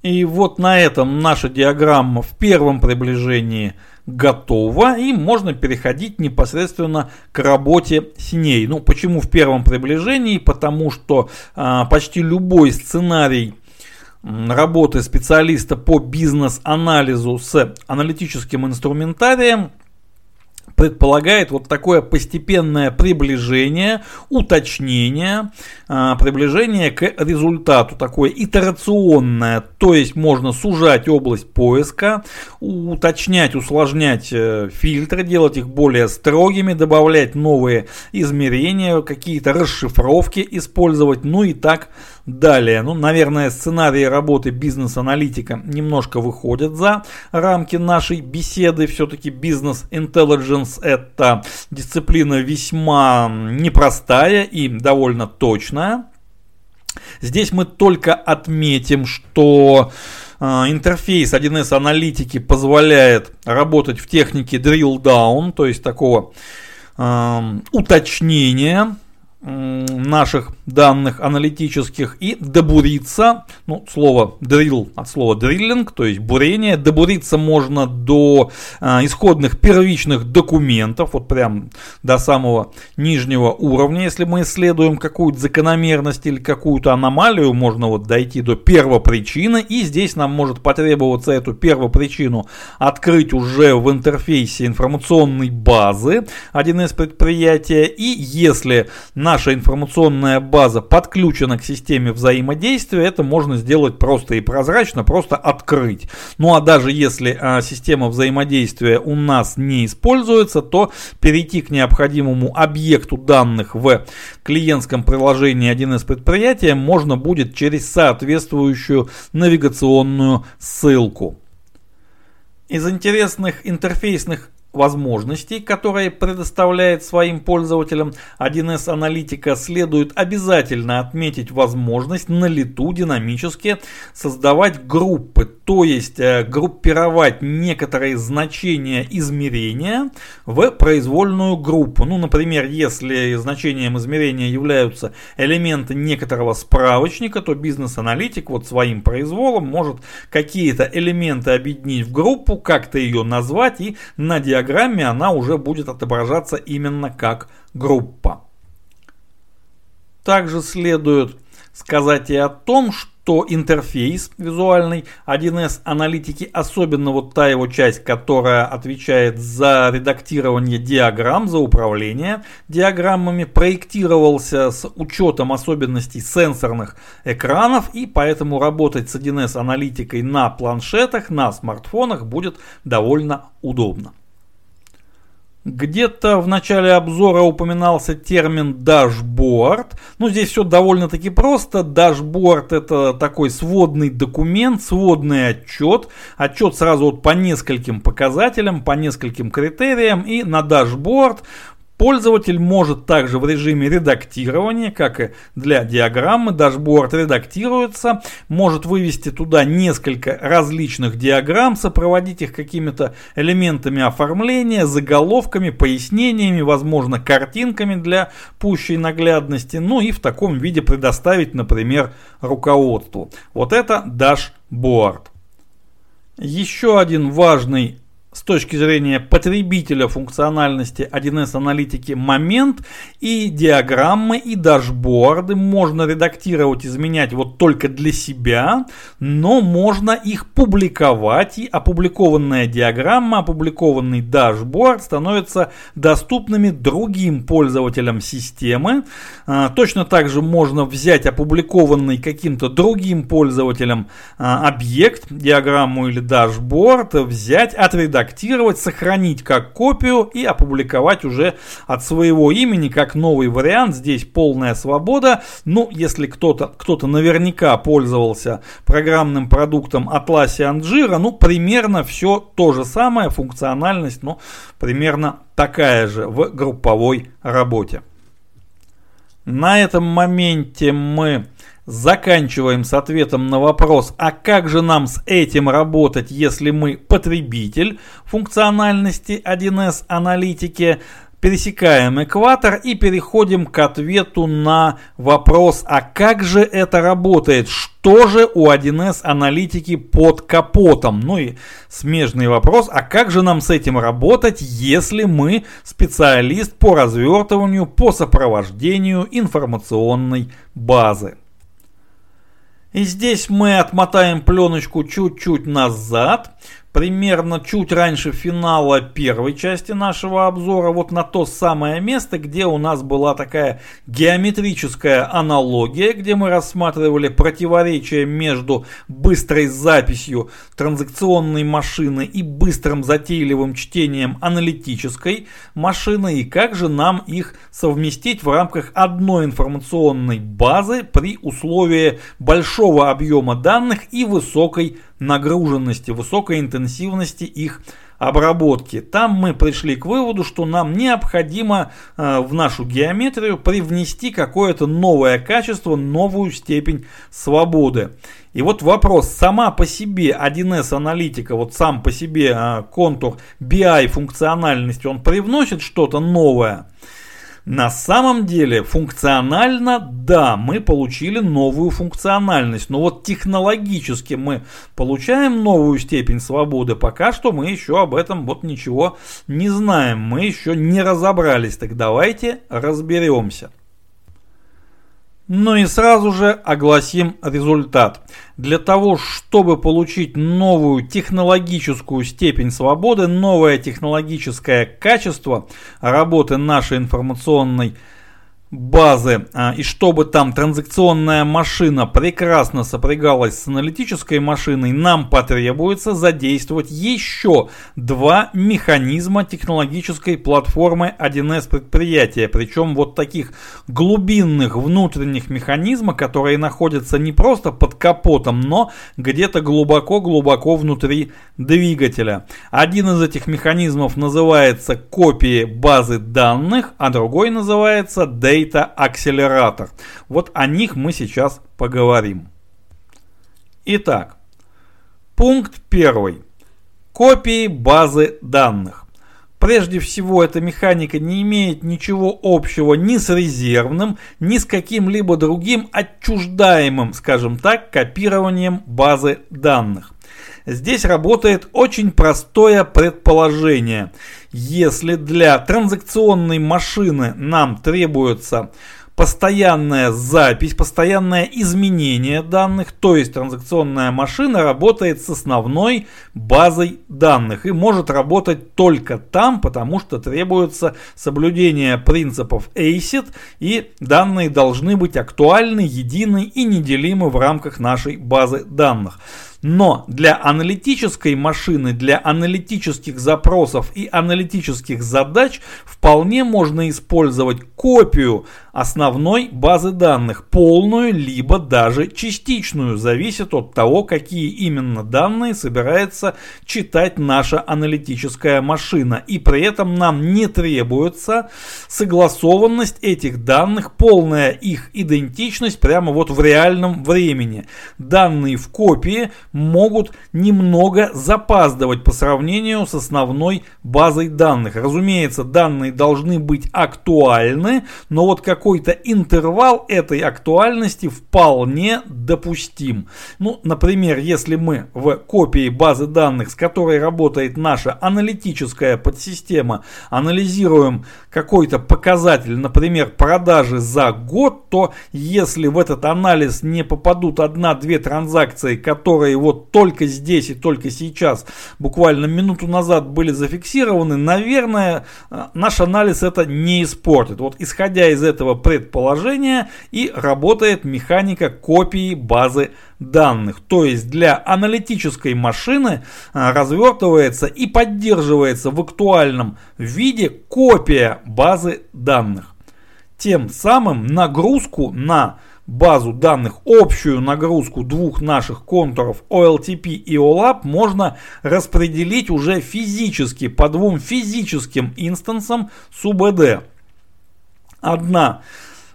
И 0.04 0.26
вот 0.26 0.58
на 0.58 0.78
этом 0.78 1.20
наша 1.20 1.48
диаграмма 1.48 2.20
в 2.20 2.36
первом 2.36 2.78
приближении 2.78 3.72
готова, 4.04 4.98
и 4.98 5.14
можно 5.14 5.54
переходить 5.54 6.20
непосредственно 6.20 7.10
к 7.32 7.38
работе 7.38 8.08
с 8.18 8.34
ней. 8.34 8.66
Ну, 8.66 8.80
почему 8.80 9.20
в 9.20 9.30
первом 9.30 9.64
приближении? 9.64 10.36
Потому 10.36 10.90
что 10.90 11.30
а, 11.56 11.86
почти 11.86 12.20
любой 12.20 12.72
сценарий 12.72 13.54
работы 14.24 15.02
специалиста 15.02 15.76
по 15.76 15.98
бизнес-анализу 15.98 17.38
с 17.38 17.74
аналитическим 17.86 18.66
инструментарием 18.66 19.70
предполагает 20.76 21.50
вот 21.50 21.68
такое 21.68 22.02
постепенное 22.02 22.90
приближение, 22.90 24.02
уточнение, 24.28 25.50
а, 25.88 26.16
приближение 26.16 26.90
к 26.90 27.02
результату, 27.18 27.96
такое 27.96 28.32
итерационное, 28.34 29.60
то 29.60 29.94
есть 29.94 30.16
можно 30.16 30.52
сужать 30.52 31.08
область 31.08 31.52
поиска, 31.52 32.24
уточнять, 32.60 33.54
усложнять 33.54 34.30
э, 34.32 34.70
фильтры, 34.72 35.22
делать 35.22 35.56
их 35.56 35.68
более 35.68 36.08
строгими, 36.08 36.72
добавлять 36.72 37.34
новые 37.34 37.86
измерения, 38.12 39.00
какие-то 39.02 39.52
расшифровки 39.52 40.46
использовать, 40.50 41.24
ну 41.24 41.44
и 41.44 41.52
так 41.52 41.80
далее. 41.80 42.13
Ну, 42.26 42.94
наверное, 42.94 43.50
сценарии 43.50 44.04
работы 44.04 44.48
бизнес-аналитика 44.48 45.60
немножко 45.62 46.20
выходят 46.20 46.74
за 46.74 47.02
рамки 47.32 47.76
нашей 47.76 48.22
беседы. 48.22 48.86
Все-таки 48.86 49.28
бизнес-интеллигенс 49.28 50.78
это 50.82 51.44
дисциплина 51.70 52.40
весьма 52.40 53.30
непростая 53.30 54.44
и 54.44 54.68
довольно 54.68 55.26
точная. 55.26 56.06
Здесь 57.20 57.52
мы 57.52 57.66
только 57.66 58.14
отметим, 58.14 59.04
что 59.04 59.92
э, 60.40 60.44
интерфейс 60.44 61.34
1С 61.34 61.76
аналитики 61.76 62.38
позволяет 62.38 63.32
работать 63.44 63.98
в 63.98 64.08
технике 64.08 64.56
drill 64.56 64.96
down, 64.96 65.52
то 65.52 65.66
есть 65.66 65.82
такого 65.82 66.32
э, 66.96 67.58
уточнения 67.72 68.96
наших 69.44 70.52
данных 70.66 71.20
аналитических 71.20 72.16
и 72.20 72.36
добуриться, 72.40 73.44
ну, 73.66 73.84
слово 73.92 74.36
drill 74.40 74.90
от 74.94 75.08
слова 75.08 75.36
drilling, 75.36 75.88
то 75.94 76.04
есть 76.04 76.20
бурение, 76.20 76.76
добуриться 76.76 77.36
можно 77.36 77.86
до 77.86 78.50
э, 78.80 79.04
исходных 79.04 79.60
первичных 79.60 80.24
документов, 80.24 81.10
вот 81.12 81.28
прям 81.28 81.70
до 82.02 82.16
самого 82.16 82.72
нижнего 82.96 83.52
уровня, 83.52 84.04
если 84.04 84.24
мы 84.24 84.42
исследуем 84.42 84.96
какую-то 84.96 85.38
закономерность 85.38 86.26
или 86.26 86.38
какую-то 86.38 86.92
аномалию, 86.92 87.52
можно 87.52 87.88
вот 87.88 88.06
дойти 88.06 88.40
до 88.40 88.56
первопричины, 88.56 89.60
и 89.60 89.82
здесь 89.82 90.16
нам 90.16 90.30
может 90.30 90.62
потребоваться 90.62 91.32
эту 91.32 91.52
первопричину 91.52 92.46
открыть 92.78 93.34
уже 93.34 93.74
в 93.74 93.90
интерфейсе 93.90 94.64
информационной 94.64 95.50
базы 95.50 96.24
1С 96.54 96.96
предприятия, 96.96 97.84
и 97.84 98.04
если 98.04 98.88
на 99.14 99.34
наша 99.34 99.52
информационная 99.52 100.38
база 100.38 100.53
подключена 100.54 101.58
к 101.58 101.64
системе 101.64 102.12
взаимодействия, 102.12 103.04
это 103.04 103.24
можно 103.24 103.56
сделать 103.56 103.98
просто 103.98 104.36
и 104.36 104.40
прозрачно, 104.40 105.02
просто 105.02 105.36
открыть. 105.36 106.08
Ну 106.38 106.54
а 106.54 106.60
даже 106.60 106.92
если 106.92 107.36
а, 107.40 107.60
система 107.60 108.08
взаимодействия 108.08 109.00
у 109.00 109.16
нас 109.16 109.56
не 109.56 109.84
используется, 109.84 110.62
то 110.62 110.92
перейти 111.20 111.60
к 111.60 111.70
необходимому 111.70 112.56
объекту 112.56 113.16
данных 113.16 113.74
в 113.74 114.06
клиентском 114.44 115.02
приложении 115.02 115.74
1С 115.74 116.06
предприятия 116.06 116.76
можно 116.76 117.16
будет 117.16 117.56
через 117.56 117.90
соответствующую 117.90 119.08
навигационную 119.32 120.44
ссылку. 120.60 121.36
Из 122.68 122.88
интересных 122.88 123.66
интерфейсных 123.66 124.50
возможностей, 124.74 125.60
которые 125.60 126.10
предоставляет 126.10 127.02
своим 127.02 127.40
пользователям 127.40 128.12
1С 128.38 128.92
аналитика, 128.92 129.56
следует 129.56 130.12
обязательно 130.14 131.00
отметить 131.00 131.50
возможность 131.50 132.28
на 132.28 132.46
лету 132.46 132.92
динамически 132.92 133.78
создавать 134.12 134.86
группы, 134.86 135.44
то 135.44 135.84
есть 135.84 136.20
э, 136.20 136.44
группировать 136.44 137.42
некоторые 137.42 138.18
значения 138.18 139.06
измерения 139.10 140.10
в 140.46 140.70
произвольную 140.70 141.56
группу. 141.56 142.04
Ну, 142.04 142.18
например, 142.18 142.66
если 142.66 143.34
значением 143.34 143.96
измерения 143.98 144.48
являются 144.48 145.12
элементы 145.36 145.94
некоторого 145.94 146.52
справочника, 146.52 147.40
то 147.40 147.54
бизнес-аналитик 147.54 148.50
вот 148.50 148.66
своим 148.66 149.02
произволом 149.02 149.66
может 149.66 149.96
какие-то 150.30 150.88
элементы 150.92 151.52
объединить 151.52 152.06
в 152.06 152.12
группу, 152.12 152.56
как-то 152.56 152.98
ее 152.98 153.22
назвать 153.22 153.80
и 153.80 153.96
на 154.16 154.40
диаграмме 154.40 154.63
диаграмме 154.64 155.06
она 155.06 155.30
уже 155.30 155.58
будет 155.58 155.88
отображаться 155.88 156.56
именно 156.56 157.10
как 157.10 157.48
группа. 157.74 158.44
Также 160.24 160.62
следует 160.62 161.36
сказать 161.72 162.30
и 162.30 162.36
о 162.36 162.48
том, 162.48 162.92
что 162.92 163.44
интерфейс 163.46 164.30
визуальный 164.38 165.04
1С 165.26 165.80
аналитики, 165.84 166.48
особенно 166.52 167.10
вот 167.10 167.34
та 167.34 167.48
его 167.48 167.66
часть, 167.66 168.04
которая 168.04 168.64
отвечает 168.64 169.38
за 169.38 169.90
редактирование 169.92 170.78
диаграмм, 170.78 171.48
за 171.48 171.58
управление 171.58 172.42
диаграммами, 172.68 173.44
проектировался 173.44 174.70
с 174.70 174.88
учетом 174.94 175.52
особенностей 175.52 176.20
сенсорных 176.20 176.96
экранов, 177.24 177.94
и 177.94 178.06
поэтому 178.06 178.60
работать 178.60 179.10
с 179.10 179.16
1С 179.16 179.58
аналитикой 179.58 180.22
на 180.22 180.48
планшетах, 180.48 181.28
на 181.28 181.52
смартфонах 181.52 182.24
будет 182.24 182.56
довольно 182.84 183.50
удобно. 183.60 184.12
Где-то 185.64 186.40
в 186.40 186.46
начале 186.46 186.92
обзора 186.92 187.40
упоминался 187.40 188.14
термин 188.14 188.84
дашборд. 188.84 189.98
Ну, 190.18 190.28
здесь 190.28 190.50
все 190.50 190.62
довольно-таки 190.62 191.30
просто. 191.30 191.82
Дашборд 191.82 192.74
это 192.74 193.14
такой 193.14 193.48
сводный 193.48 194.10
документ, 194.10 194.82
сводный 194.82 195.48
отчет. 195.48 196.08
Отчет 196.36 196.74
сразу 196.74 197.06
вот 197.06 197.22
по 197.22 197.30
нескольким 197.30 198.02
показателям, 198.02 198.84
по 198.84 198.92
нескольким 198.92 199.50
критериям. 199.50 200.20
И 200.20 200.42
на 200.42 200.60
дашборд 200.60 201.44
Пользователь 201.96 202.58
может 202.58 203.06
также 203.06 203.38
в 203.38 203.48
режиме 203.48 203.88
редактирования, 203.88 204.90
как 204.90 205.20
и 205.20 205.30
для 205.54 205.84
диаграммы, 205.84 206.50
дашборд 206.50 207.14
редактируется, 207.14 208.20
может 208.48 208.84
вывести 208.84 209.30
туда 209.30 209.64
несколько 209.64 210.36
различных 210.40 211.16
диаграмм, 211.16 211.76
сопроводить 211.76 212.42
их 212.42 212.52
какими-то 212.52 213.14
элементами 213.36 214.02
оформления, 214.02 214.86
заголовками, 214.86 215.70
пояснениями, 215.70 216.62
возможно, 216.62 217.20
картинками 217.20 217.94
для 217.94 218.32
пущей 218.58 218.96
наглядности, 218.96 219.76
ну 219.76 220.00
и 220.00 220.10
в 220.10 220.18
таком 220.18 220.58
виде 220.58 220.82
предоставить, 220.82 221.54
например, 221.54 222.12
руководству. 222.40 223.30
Вот 223.52 223.72
это 223.72 224.02
дашборд. 224.04 225.30
Еще 226.38 226.98
один 226.98 227.30
важный 227.30 228.00
с 228.34 228.42
точки 228.42 228.74
зрения 228.74 229.20
потребителя 229.20 230.08
функциональности 230.08 231.08
1С 231.10 231.56
аналитики 231.56 232.12
момент 232.12 232.84
и 233.20 233.48
диаграммы 233.48 234.38
и 234.38 234.56
дашборды 234.56 235.54
можно 235.54 236.02
редактировать, 236.02 236.84
изменять 236.84 237.32
вот 237.32 237.58
только 237.58 237.88
для 237.88 238.12
себя, 238.12 238.86
но 239.20 239.60
можно 239.60 240.10
их 240.10 240.50
публиковать 240.50 241.58
и 241.58 241.68
опубликованная 241.70 242.66
диаграмма, 242.66 243.38
опубликованный 243.38 244.20
дашборд 244.20 245.02
становятся 245.02 245.70
доступными 245.94 246.70
другим 246.70 247.44
пользователям 247.44 248.20
системы. 248.20 249.04
А, 249.46 249.68
точно 249.68 250.04
так 250.04 250.28
же 250.28 250.42
можно 250.42 250.84
взять 250.84 251.24
опубликованный 251.24 252.18
каким-то 252.18 252.68
другим 252.68 253.28
пользователям 253.28 254.08
а, 254.38 254.66
объект, 254.66 255.26
диаграмму 255.30 256.08
или 256.08 256.18
дашборд, 256.18 257.14
взять, 257.14 257.74
отредактировать, 257.74 258.23
сохранить 258.78 259.42
как 259.42 259.72
копию 259.72 260.24
и 260.32 260.44
опубликовать 260.44 261.24
уже 261.24 261.54
от 261.86 262.02
своего 262.02 262.50
имени 262.50 262.88
как 262.88 263.14
новый 263.14 263.48
вариант. 263.48 263.94
Здесь 263.94 264.24
полная 264.24 264.74
свобода. 264.74 265.42
Ну, 265.64 265.88
если 265.90 266.26
кто-то 266.26 266.68
кто 266.68 266.94
наверняка 267.06 267.76
пользовался 267.76 268.62
программным 268.84 269.48
продуктом 269.48 270.08
Atlassian 270.08 270.80
Jira, 270.80 271.18
ну, 271.18 271.32
примерно 271.32 272.04
все 272.04 272.38
то 272.54 272.72
же 272.72 272.84
самое, 272.84 273.30
функциональность, 273.30 274.22
ну, 274.22 274.38
примерно 274.78 275.40
такая 275.54 276.06
же 276.06 276.26
в 276.26 276.50
групповой 276.50 277.30
работе. 277.42 278.02
На 279.44 279.78
этом 279.78 280.04
моменте 280.04 280.92
мы 280.92 281.46
заканчиваем 281.86 282.84
с 282.84 282.94
ответом 282.94 283.48
на 283.48 283.60
вопрос, 283.60 284.14
а 284.18 284.30
как 284.30 284.68
же 284.68 284.82
нам 284.82 285.06
с 285.06 285.22
этим 285.26 285.68
работать, 285.68 286.30
если 286.30 286.70
мы 286.70 286.96
потребитель 286.96 287.98
функциональности 288.24 289.42
1С 289.44 290.04
аналитики 290.08 291.00
пересекаем 291.44 292.22
экватор 292.22 292.76
и 292.82 292.94
переходим 292.94 293.66
к 293.66 293.78
ответу 293.78 294.46
на 294.46 294.98
вопрос, 295.18 295.84
а 295.86 296.00
как 296.00 296.42
же 296.42 296.60
это 296.60 297.02
работает, 297.02 297.68
что 297.68 298.26
же 298.28 298.48
у 298.54 298.70
1С 298.70 299.20
аналитики 299.24 299.96
под 299.96 300.40
капотом? 300.40 301.20
Ну 301.20 301.36
и 301.36 301.56
смежный 301.88 302.48
вопрос, 302.48 302.88
а 302.90 303.02
как 303.02 303.30
же 303.30 303.42
нам 303.42 303.60
с 303.60 303.68
этим 303.68 303.98
работать, 303.98 304.62
если 304.62 305.24
мы 305.24 305.64
специалист 305.82 306.74
по 306.78 306.94
развертыванию, 306.94 307.84
по 307.84 308.10
сопровождению 308.10 309.28
информационной 309.30 310.50
базы? 310.74 311.36
И 312.94 313.02
здесь 313.02 313.50
мы 313.50 313.80
отмотаем 313.80 314.40
пленочку 314.40 315.02
чуть-чуть 315.02 315.66
назад 315.66 316.56
примерно 316.94 317.58
чуть 317.58 317.90
раньше 317.90 318.30
финала 318.30 319.00
первой 319.00 319.54
части 319.54 319.90
нашего 319.90 320.46
обзора, 320.46 320.92
вот 320.92 321.10
на 321.10 321.24
то 321.24 321.44
самое 321.44 322.00
место, 322.00 322.38
где 322.38 322.66
у 322.66 322.78
нас 322.78 323.02
была 323.02 323.34
такая 323.34 323.82
геометрическая 324.06 325.28
аналогия, 325.30 326.12
где 326.12 326.36
мы 326.36 326.50
рассматривали 326.50 327.26
противоречие 327.26 328.26
между 328.26 328.86
быстрой 329.08 329.66
записью 329.66 330.50
транзакционной 330.76 331.64
машины 331.64 332.24
и 332.24 332.44
быстрым 332.44 333.02
затейливым 333.02 333.74
чтением 333.74 334.38
аналитической 334.40 335.48
машины, 335.74 336.38
и 336.38 336.44
как 336.44 336.76
же 336.76 336.88
нам 336.88 337.24
их 337.26 337.54
совместить 337.72 338.44
в 338.44 338.48
рамках 338.48 338.92
одной 338.94 339.46
информационной 339.46 340.38
базы 340.38 341.02
при 341.02 341.40
условии 341.42 342.20
большого 342.38 343.10
объема 343.10 343.56
данных 343.56 344.12
и 344.12 344.24
высокой 344.24 344.98
нагруженности, 345.18 346.10
высокой 346.10 346.60
интенсивности 346.60 347.44
их 347.44 347.80
обработки. 348.18 349.00
Там 349.00 349.32
мы 349.32 349.54
пришли 349.54 349.96
к 349.96 350.06
выводу, 350.06 350.44
что 350.44 350.64
нам 350.64 350.92
необходимо 350.92 351.92
э, 352.16 352.40
в 352.40 352.54
нашу 352.54 352.84
геометрию 352.84 353.58
привнести 353.58 354.30
какое-то 354.30 354.86
новое 354.86 355.38
качество, 355.38 355.96
новую 355.96 356.52
степень 356.52 357.06
свободы. 357.30 358.10
И 358.52 358.62
вот 358.62 358.82
вопрос, 358.82 359.30
сама 359.30 359.70
по 359.70 359.84
себе 359.86 360.30
1С 360.30 360.94
аналитика, 360.94 361.56
вот 361.56 361.74
сам 361.74 362.02
по 362.02 362.12
себе 362.12 362.54
э, 362.56 362.82
контур 362.90 363.36
BI 363.60 364.08
функциональности, 364.08 365.06
он 365.06 365.22
привносит 365.22 365.82
что-то 365.82 366.20
новое? 366.20 366.86
На 367.64 367.88
самом 367.88 368.44
деле, 368.44 368.82
функционально, 368.82 369.98
да, 369.98 370.54
мы 370.58 370.80
получили 370.80 371.38
новую 371.38 371.88
функциональность, 371.90 372.90
но 372.90 373.00
вот 373.00 373.24
технологически 373.24 374.34
мы 374.34 374.64
получаем 374.94 375.62
новую 375.64 375.98
степень 375.98 376.40
свободы, 376.40 376.94
пока 376.94 377.32
что 377.32 377.52
мы 377.52 377.70
еще 377.70 378.02
об 378.02 378.14
этом 378.14 378.44
вот 378.44 378.64
ничего 378.64 379.16
не 379.46 379.70
знаем, 379.70 380.20
мы 380.20 380.44
еще 380.44 380.76
не 380.76 381.00
разобрались, 381.00 381.78
так 381.78 381.96
давайте 381.96 382.60
разберемся. 382.68 383.70
Ну 385.46 385.76
и 385.76 385.84
сразу 385.84 386.32
же 386.32 386.52
огласим 386.52 387.36
результат. 387.42 388.22
Для 388.56 388.78
того, 388.78 389.18
чтобы 389.18 389.76
получить 389.76 390.38
новую 390.38 391.06
технологическую 391.06 392.24
степень 392.24 392.70
свободы, 392.70 393.26
новое 393.26 393.76
технологическое 393.76 394.86
качество 394.86 395.68
работы 396.00 396.56
нашей 396.56 396.96
информационной 396.96 397.94
базы, 398.74 399.46
а, 399.54 399.74
и 399.76 399.82
чтобы 399.82 400.24
там 400.24 400.52
транзакционная 400.52 401.44
машина 401.44 402.06
прекрасно 402.06 402.84
сопрягалась 402.84 403.58
с 403.58 403.68
аналитической 403.68 404.40
машиной, 404.40 404.92
нам 404.92 405.30
потребуется 405.30 406.14
задействовать 406.14 406.90
еще 406.90 407.68
два 407.96 408.50
механизма 408.52 409.44
технологической 409.44 410.36
платформы 410.36 411.14
1С 411.18 411.68
предприятия. 411.68 412.48
Причем 412.48 412.94
вот 412.94 413.14
таких 413.14 413.52
глубинных 413.86 414.76
внутренних 414.76 415.50
механизмов, 415.50 416.16
которые 416.16 416.58
находятся 416.58 417.18
не 417.18 417.32
просто 417.32 417.70
под 417.70 417.94
капотом, 417.94 418.60
но 418.60 418.90
где-то 419.16 419.60
глубоко-глубоко 419.60 420.76
внутри 420.76 421.32
двигателя. 421.56 422.46
Один 422.70 423.08
из 423.10 423.22
этих 423.22 423.46
механизмов 423.46 424.16
называется 424.16 424.96
копии 424.96 425.64
базы 425.64 426.18
данных, 426.18 426.94
а 426.98 427.10
другой 427.10 427.50
называется 427.50 428.24
Data 428.24 428.63
Accelerator. 428.72 429.90
Вот 430.28 430.50
о 430.54 430.66
них 430.66 430.96
мы 430.96 431.12
сейчас 431.12 431.60
поговорим. 431.76 432.48
Итак, 433.84 434.36
пункт 435.36 435.80
первый. 435.90 436.42
Копии 437.12 437.66
базы 437.66 438.38
данных. 438.40 439.04
Прежде 439.58 439.98
всего, 439.98 440.42
эта 440.42 440.60
механика 440.60 441.18
не 441.18 441.42
имеет 441.42 441.82
ничего 441.82 442.38
общего 442.42 442.94
ни 442.94 443.18
с 443.18 443.28
резервным, 443.28 444.18
ни 444.40 444.58
с 444.58 444.64
каким-либо 444.64 445.36
другим 445.36 445.88
отчуждаемым, 445.92 447.12
скажем 447.12 447.58
так, 447.58 447.90
копированием 447.90 448.82
базы 448.86 449.40
данных. 449.50 450.13
Здесь 450.66 451.04
работает 451.04 451.68
очень 451.72 452.10
простое 452.10 452.84
предположение. 452.84 454.12
Если 454.52 455.16
для 455.16 455.58
транзакционной 455.58 456.58
машины 456.58 457.34
нам 457.34 457.76
требуется 457.76 458.70
постоянная 459.16 460.10
запись, 460.10 460.74
постоянное 460.74 461.44
изменение 461.44 462.42
данных, 462.42 462.92
то 462.92 463.16
есть 463.16 463.32
транзакционная 463.32 464.10
машина 464.10 464.62
работает 464.62 465.22
с 465.22 465.30
основной 465.30 466.08
базой 466.34 466.98
данных 467.08 467.64
и 467.66 467.72
может 467.72 468.10
работать 468.10 468.74
только 468.74 469.18
там, 469.18 469.60
потому 469.60 470.00
что 470.00 470.18
требуется 470.18 470.96
соблюдение 471.14 471.96
принципов 471.96 472.70
ACID 472.74 473.26
и 473.60 473.92
данные 474.00 474.50
должны 474.50 474.96
быть 474.96 475.16
актуальны, 475.16 475.80
едины 475.80 476.44
и 476.44 476.64
неделимы 476.64 477.30
в 477.30 477.36
рамках 477.36 477.78
нашей 477.78 478.16
базы 478.16 478.64
данных. 478.64 479.20
Но 479.66 480.04
для 480.08 480.38
аналитической 480.42 481.34
машины, 481.34 481.94
для 481.94 482.20
аналитических 482.22 483.18
запросов 483.18 483.90
и 483.94 484.10
аналитических 484.12 485.02
задач 485.02 485.62
вполне 485.86 486.44
можно 486.44 486.90
использовать 486.90 487.62
копию 487.74 488.44
основной 488.74 489.48
базы 489.52 489.92
данных, 489.92 490.48
полную 490.50 491.14
либо 491.14 491.60
даже 491.60 492.08
частичную, 492.08 492.96
зависит 492.96 493.54
от 493.54 493.72
того, 493.72 494.02
какие 494.02 494.50
именно 494.50 495.04
данные 495.04 495.54
собирается 495.54 496.34
читать 496.64 497.16
наша 497.16 497.62
аналитическая 497.64 498.60
машина. 498.60 499.22
И 499.28 499.38
при 499.38 499.62
этом 499.62 499.94
нам 499.94 500.34
не 500.34 500.48
требуется 500.48 501.50
согласованность 501.86 502.98
этих 503.00 503.44
данных, 503.44 503.92
полная 503.94 504.50
их 504.50 504.90
идентичность 504.92 505.78
прямо 505.78 506.10
вот 506.10 506.30
в 506.30 506.40
реальном 506.40 507.04
времени. 507.04 507.66
Данные 507.98 508.56
в 508.56 508.68
копии 508.70 509.30
могут 509.52 510.10
немного 510.32 511.10
запаздывать 511.14 512.02
по 512.02 512.10
сравнению 512.10 512.88
с 512.88 512.94
основной 512.94 513.62
базой 513.84 514.28
данных. 514.28 514.74
Разумеется, 514.74 515.44
данные 515.44 515.92
должны 515.92 516.40
быть 516.40 516.68
актуальны, 516.72 517.84
но 518.08 518.26
вот 518.26 518.40
какой-то 518.64 518.92
интервал 518.92 519.84
этой 519.88 520.20
актуальности 520.20 521.06
вполне 521.06 522.00
допустим. 522.24 523.08
Ну, 523.38 523.60
например, 523.62 524.18
если 524.18 524.56
мы 524.56 524.86
в 524.94 525.16
копии 525.16 525.68
базы 525.68 526.06
данных, 526.06 526.50
с 526.50 526.54
которой 526.54 526.98
работает 526.98 527.58
наша 527.58 527.98
аналитическая 528.00 528.96
подсистема, 528.96 529.84
анализируем 530.08 531.04
какой-то 531.30 531.78
показатель, 531.78 532.56
например, 532.56 533.10
продажи 533.10 533.78
за 533.78 534.12
год, 534.12 534.70
то 534.70 534.94
если 535.12 535.66
в 535.66 535.78
этот 535.78 536.04
анализ 536.06 536.62
не 536.62 536.82
попадут 536.82 537.40
одна-две 537.40 537.98
транзакции, 537.98 538.76
которые 538.76 539.36
вот 539.36 539.70
только 539.70 540.06
здесь 540.06 540.48
и 540.48 540.54
только 540.54 540.90
сейчас, 540.90 541.44
буквально 541.78 542.24
минуту 542.26 542.66
назад 542.66 543.08
были 543.08 543.30
зафиксированы, 543.30 544.16
наверное, 544.16 545.04
э, 545.30 545.44
наш 545.52 545.80
анализ 545.80 546.22
это 546.22 546.46
не 546.46 546.82
испортит. 546.82 547.40
Вот 547.40 547.56
исходя 547.58 548.08
из 548.08 548.22
этого 548.22 548.53
предположения 548.54 549.70
и 549.90 550.12
работает 550.14 550.84
механика 550.84 551.50
копии 551.50 552.14
базы 552.14 552.70
данных. 552.98 553.60
То 553.60 553.84
есть 553.84 554.10
для 554.10 554.42
аналитической 554.44 555.34
машины 555.34 556.02
э, 556.32 556.52
развертывается 556.52 557.46
и 557.46 557.66
поддерживается 557.66 558.70
в 558.70 558.80
актуальном 558.80 559.58
виде 559.78 560.28
копия 560.28 561.20
базы 561.24 561.82
данных. 561.92 562.54
Тем 563.16 563.48
самым 563.48 564.06
нагрузку 564.06 564.90
на 564.92 565.38
базу 565.66 566.12
данных, 566.12 566.60
общую 566.66 567.20
нагрузку 567.20 567.84
двух 567.84 568.20
наших 568.20 568.64
контуров 568.64 569.24
OLTP 569.30 569.88
и 569.88 570.16
OLAP 570.16 570.60
можно 570.64 571.16
распределить 571.42 572.30
уже 572.30 572.60
физически 572.60 573.48
по 573.48 573.68
двум 573.68 573.98
физическим 573.98 574.92
инстансам 574.96 575.70
SUBD. 575.90 576.62
Одна 577.84 578.40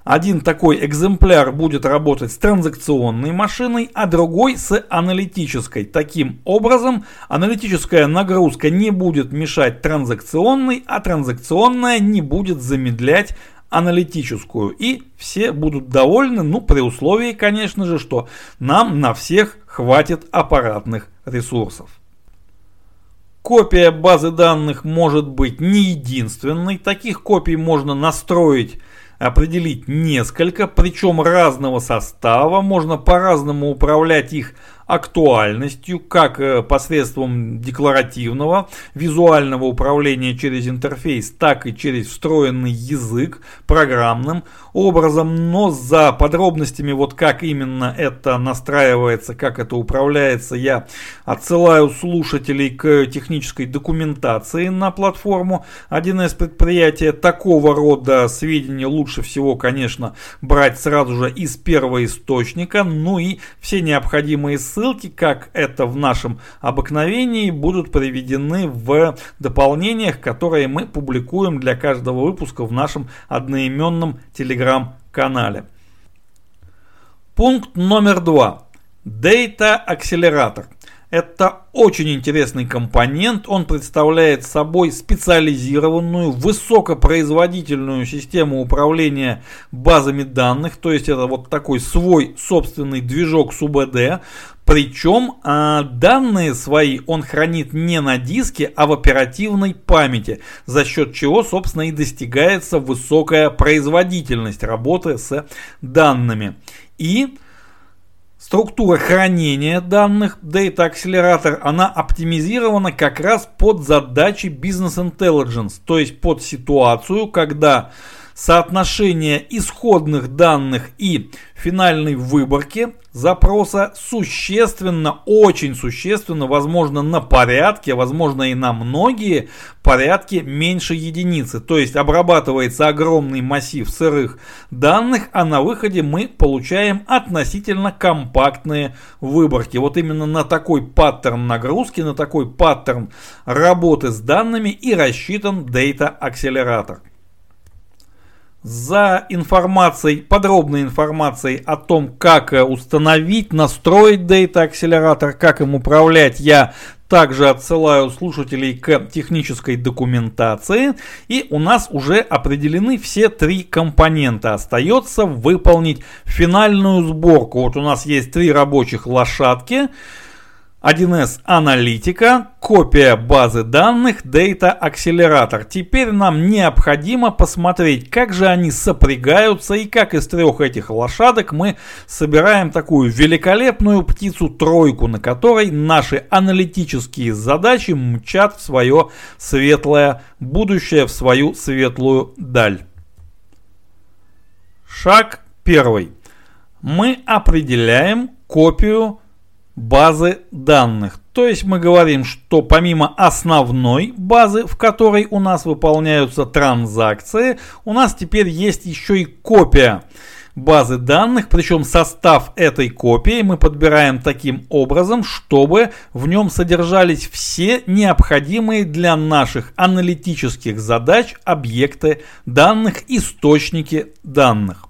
один 0.04 0.42
такой 0.42 0.84
экземпляр 0.84 1.52
будет 1.52 1.86
работать 1.86 2.32
с 2.32 2.38
транзакционной 2.38 3.32
машиной, 3.32 3.92
а 3.94 4.08
другой 4.08 4.58
с 4.58 4.84
аналитической. 4.90 5.86
Таким 5.86 6.40
образом, 6.46 7.06
аналитическая 7.28 8.08
нагрузка 8.08 8.72
не 8.72 8.90
будет 8.90 9.32
мешать 9.32 9.84
транзакционной, 9.84 10.84
а 10.88 11.00
транзакционная 11.00 12.00
не 12.00 12.22
будет 12.22 12.64
замедлять 12.64 13.36
аналитическую. 13.70 14.72
И 14.72 15.04
все 15.16 15.52
будут 15.52 15.90
довольны, 15.90 16.42
ну 16.42 16.60
при 16.60 16.80
условии, 16.80 17.34
конечно 17.34 17.86
же, 17.86 18.00
что 18.00 18.28
нам 18.58 19.00
на 19.00 19.14
всех 19.14 19.58
хватит 19.68 20.26
аппаратных 20.32 21.08
ресурсов. 21.26 21.99
Копия 23.42 23.92
базы 23.92 24.32
данных 24.32 24.84
может 24.84 25.28
быть 25.28 25.62
не 25.62 25.80
единственной. 25.80 26.78
Таких 26.78 27.24
копий 27.24 27.56
можно 27.56 27.96
настроить 27.96 28.80
определить 29.20 29.88
несколько, 29.88 30.68
причем 30.68 31.22
разного 31.22 31.80
состава, 31.80 32.62
можно 32.62 32.98
по-разному 32.98 33.70
управлять 33.70 34.34
их 34.34 34.56
актуальностью, 34.90 36.00
как 36.00 36.40
э, 36.40 36.64
посредством 36.64 37.62
декларативного 37.62 38.70
визуального 38.96 39.66
управления 39.66 40.36
через 40.36 40.68
интерфейс, 40.68 41.30
так 41.30 41.68
и 41.68 41.76
через 41.76 42.08
встроенный 42.08 42.72
язык 42.72 43.42
программным 43.68 44.44
образом, 44.74 45.52
но 45.52 45.70
за 45.70 46.12
подробностями, 46.12 46.92
вот 46.92 47.14
как 47.14 47.44
именно 47.44 47.94
это 47.96 48.40
настраивается, 48.40 49.36
как 49.36 49.60
это 49.60 49.76
управляется, 49.76 50.56
я 50.56 50.88
отсылаю 51.24 51.92
слушателей 51.92 52.72
к 52.72 53.06
технической 53.06 53.68
документации 53.68 54.70
на 54.70 54.90
платформу 54.90 55.68
1С 55.92 56.36
предприятия. 56.36 57.12
Такого 57.12 57.76
рода 57.76 58.28
сведения 58.28 58.88
лучше 58.88 59.22
всего, 59.22 59.56
конечно, 59.56 60.16
брать 60.42 60.80
сразу 60.80 61.16
же 61.16 61.30
из 61.30 61.58
первого 61.58 62.04
источника, 62.04 62.84
ну 62.84 63.20
и 63.20 63.38
все 63.60 63.82
необходимые 63.82 64.58
ссылки 64.58 64.79
ссылки, 64.80 65.10
как 65.10 65.50
это 65.54 65.86
в 65.86 65.98
нашем 65.98 66.40
обыкновении, 66.62 67.52
будут 67.52 67.92
приведены 67.92 68.68
в 68.68 69.18
дополнениях, 69.38 70.22
которые 70.22 70.68
мы 70.70 70.86
публикуем 70.86 71.60
для 71.60 71.76
каждого 71.76 72.22
выпуска 72.26 72.66
в 72.66 72.72
нашем 72.72 73.10
одноименном 73.28 74.20
телеграм-канале. 74.34 75.66
Пункт 77.36 77.76
номер 77.76 78.22
два. 78.22 78.68
Data 79.06 79.76
акселератор. 79.76 80.68
Это 81.12 81.62
очень 81.74 82.10
интересный 82.10 82.68
компонент. 82.68 83.46
Он 83.48 83.66
представляет 83.66 84.46
собой 84.46 84.92
специализированную, 84.92 86.30
высокопроизводительную 86.32 88.06
систему 88.06 88.62
управления 88.62 89.44
базами 89.72 90.22
данных. 90.22 90.78
То 90.78 90.92
есть 90.92 91.10
это 91.10 91.26
вот 91.26 91.50
такой 91.50 91.80
свой 91.80 92.36
собственный 92.38 93.02
движок 93.02 93.54
СУБД. 93.54 94.22
Причем 94.66 95.38
а, 95.44 95.82
данные 95.82 96.54
свои 96.54 97.00
он 97.08 97.24
хранит 97.24 97.74
не 97.74 98.02
на 98.02 98.20
диске, 98.20 98.72
а 98.76 98.86
в 98.86 98.92
оперативной 98.92 99.74
памяти, 99.74 100.42
за 100.68 100.86
счет 100.86 101.16
чего, 101.16 101.42
собственно, 101.42 101.88
и 101.88 101.92
достигается 101.92 102.78
высокая 102.78 103.50
производительность 103.50 104.62
работы 104.62 105.18
с 105.18 105.48
данными. 105.82 106.56
И 107.00 107.36
Структура 108.50 108.98
хранения 108.98 109.80
данных 109.80 110.40
Data 110.42 110.92
Accelerator, 110.92 111.60
она 111.62 111.86
оптимизирована 111.86 112.92
как 112.92 113.20
раз 113.20 113.48
под 113.60 113.84
задачи 113.86 114.48
Business 114.48 114.98
Intelligence, 114.98 115.74
то 115.86 116.00
есть 116.00 116.20
под 116.20 116.42
ситуацию, 116.42 117.28
когда 117.28 117.92
соотношение 118.40 119.46
исходных 119.50 120.34
данных 120.38 120.92
и 120.98 121.30
финальной 121.56 122.16
выборки 122.16 122.94
запроса 123.12 123.92
существенно, 123.98 125.20
очень 125.26 125.76
существенно, 125.76 126.48
возможно 126.48 127.02
на 127.02 127.20
порядке, 127.20 127.96
возможно 127.96 128.44
и 128.44 128.54
на 128.54 128.72
многие 128.72 129.50
порядки 129.84 130.36
меньше 130.36 130.94
единицы. 130.94 131.60
То 131.60 131.78
есть 131.78 131.98
обрабатывается 131.98 132.88
огромный 132.88 133.42
массив 133.42 133.90
сырых 133.90 134.40
данных, 134.72 135.28
а 135.34 135.44
на 135.44 135.62
выходе 135.62 136.02
мы 136.02 136.30
получаем 136.30 137.04
относительно 137.08 137.92
компактные 137.92 138.96
выборки. 139.20 139.76
Вот 139.76 139.98
именно 139.98 140.26
на 140.26 140.46
такой 140.46 140.88
паттерн 140.88 141.46
нагрузки, 141.46 142.00
на 142.00 142.16
такой 142.16 142.50
паттерн 142.50 143.10
работы 143.44 144.12
с 144.12 144.22
данными 144.22 144.70
и 144.70 144.94
рассчитан 144.94 145.66
Data 145.66 146.08
акселератор. 146.08 147.02
За 148.62 149.26
информацией, 149.30 150.18
подробной 150.18 150.82
информацией 150.82 151.62
о 151.66 151.78
том, 151.78 152.10
как 152.18 152.52
э, 152.52 152.62
установить, 152.62 153.54
настроить 153.54 154.22
Data 154.22 154.64
акселератор, 154.64 155.32
как 155.32 155.62
им 155.62 155.76
управлять, 155.76 156.42
я 156.42 156.74
также 157.08 157.50
отсылаю 157.50 158.10
слушателей 158.10 158.78
к 158.78 159.08
технической 159.12 159.78
документации. 159.78 160.94
И 161.30 161.48
у 161.50 161.58
нас 161.58 161.88
уже 161.90 162.20
определены 162.20 162.98
все 162.98 163.30
три 163.30 163.64
компонента. 163.64 164.54
Остается 164.54 165.26
выполнить 165.26 166.02
финальную 166.26 167.08
сборку. 167.08 167.62
Вот 167.62 167.78
у 167.78 167.82
нас 167.82 168.06
есть 168.06 168.34
три 168.34 168.52
рабочих 168.52 169.08
лошадки. 169.08 169.88
1С 170.82 171.42
аналитика, 171.44 172.52
копия 172.62 173.18
базы 173.18 173.64
данных, 173.64 174.26
Data 174.26 174.70
акселератор. 174.70 175.66
Теперь 175.66 176.14
нам 176.14 176.50
необходимо 176.50 177.32
посмотреть, 177.32 178.10
как 178.10 178.32
же 178.32 178.48
они 178.48 178.72
сопрягаются 178.72 179.74
и 179.74 179.88
как 179.88 180.14
из 180.14 180.26
трех 180.28 180.62
этих 180.62 180.90
лошадок 180.90 181.52
мы 181.52 181.76
собираем 182.08 182.72
такую 182.72 183.12
великолепную 183.12 184.04
птицу-тройку, 184.04 185.08
на 185.08 185.20
которой 185.20 185.70
наши 185.70 186.26
аналитические 186.30 187.34
задачи 187.34 187.92
мчат 187.92 188.56
в 188.56 188.62
свое 188.62 189.10
светлое 189.38 190.22
будущее, 190.40 191.08
в 191.08 191.12
свою 191.12 191.56
светлую 191.56 192.34
даль. 192.38 192.84
Шаг 194.88 195.42
первый. 195.66 196.14
Мы 196.82 197.20
определяем 197.26 198.32
копию 198.48 199.19
базы 199.80 200.40
данных. 200.52 201.20
То 201.34 201.48
есть 201.48 201.64
мы 201.64 201.80
говорим, 201.80 202.26
что 202.26 202.62
помимо 202.62 203.14
основной 203.16 204.14
базы, 204.18 204.66
в 204.66 204.78
которой 204.78 205.28
у 205.30 205.40
нас 205.40 205.66
выполняются 205.66 206.46
транзакции, 206.46 207.58
у 207.86 207.94
нас 207.94 208.14
теперь 208.14 208.50
есть 208.50 208.86
еще 208.86 209.22
и 209.22 209.26
копия 209.26 210.04
базы 210.56 210.98
данных, 210.98 211.48
причем 211.48 211.86
состав 211.86 212.52
этой 212.58 212.90
копии 212.90 213.42
мы 213.42 213.58
подбираем 213.58 214.20
таким 214.20 214.66
образом, 214.70 215.24
чтобы 215.24 215.92
в 216.12 216.28
нем 216.28 216.50
содержались 216.50 217.30
все 217.30 217.84
необходимые 217.88 218.84
для 218.84 219.16
наших 219.16 219.72
аналитических 219.78 220.80
задач 220.80 221.36
объекты 221.46 222.22
данных, 222.46 223.04
источники 223.08 224.08
данных. 224.24 224.89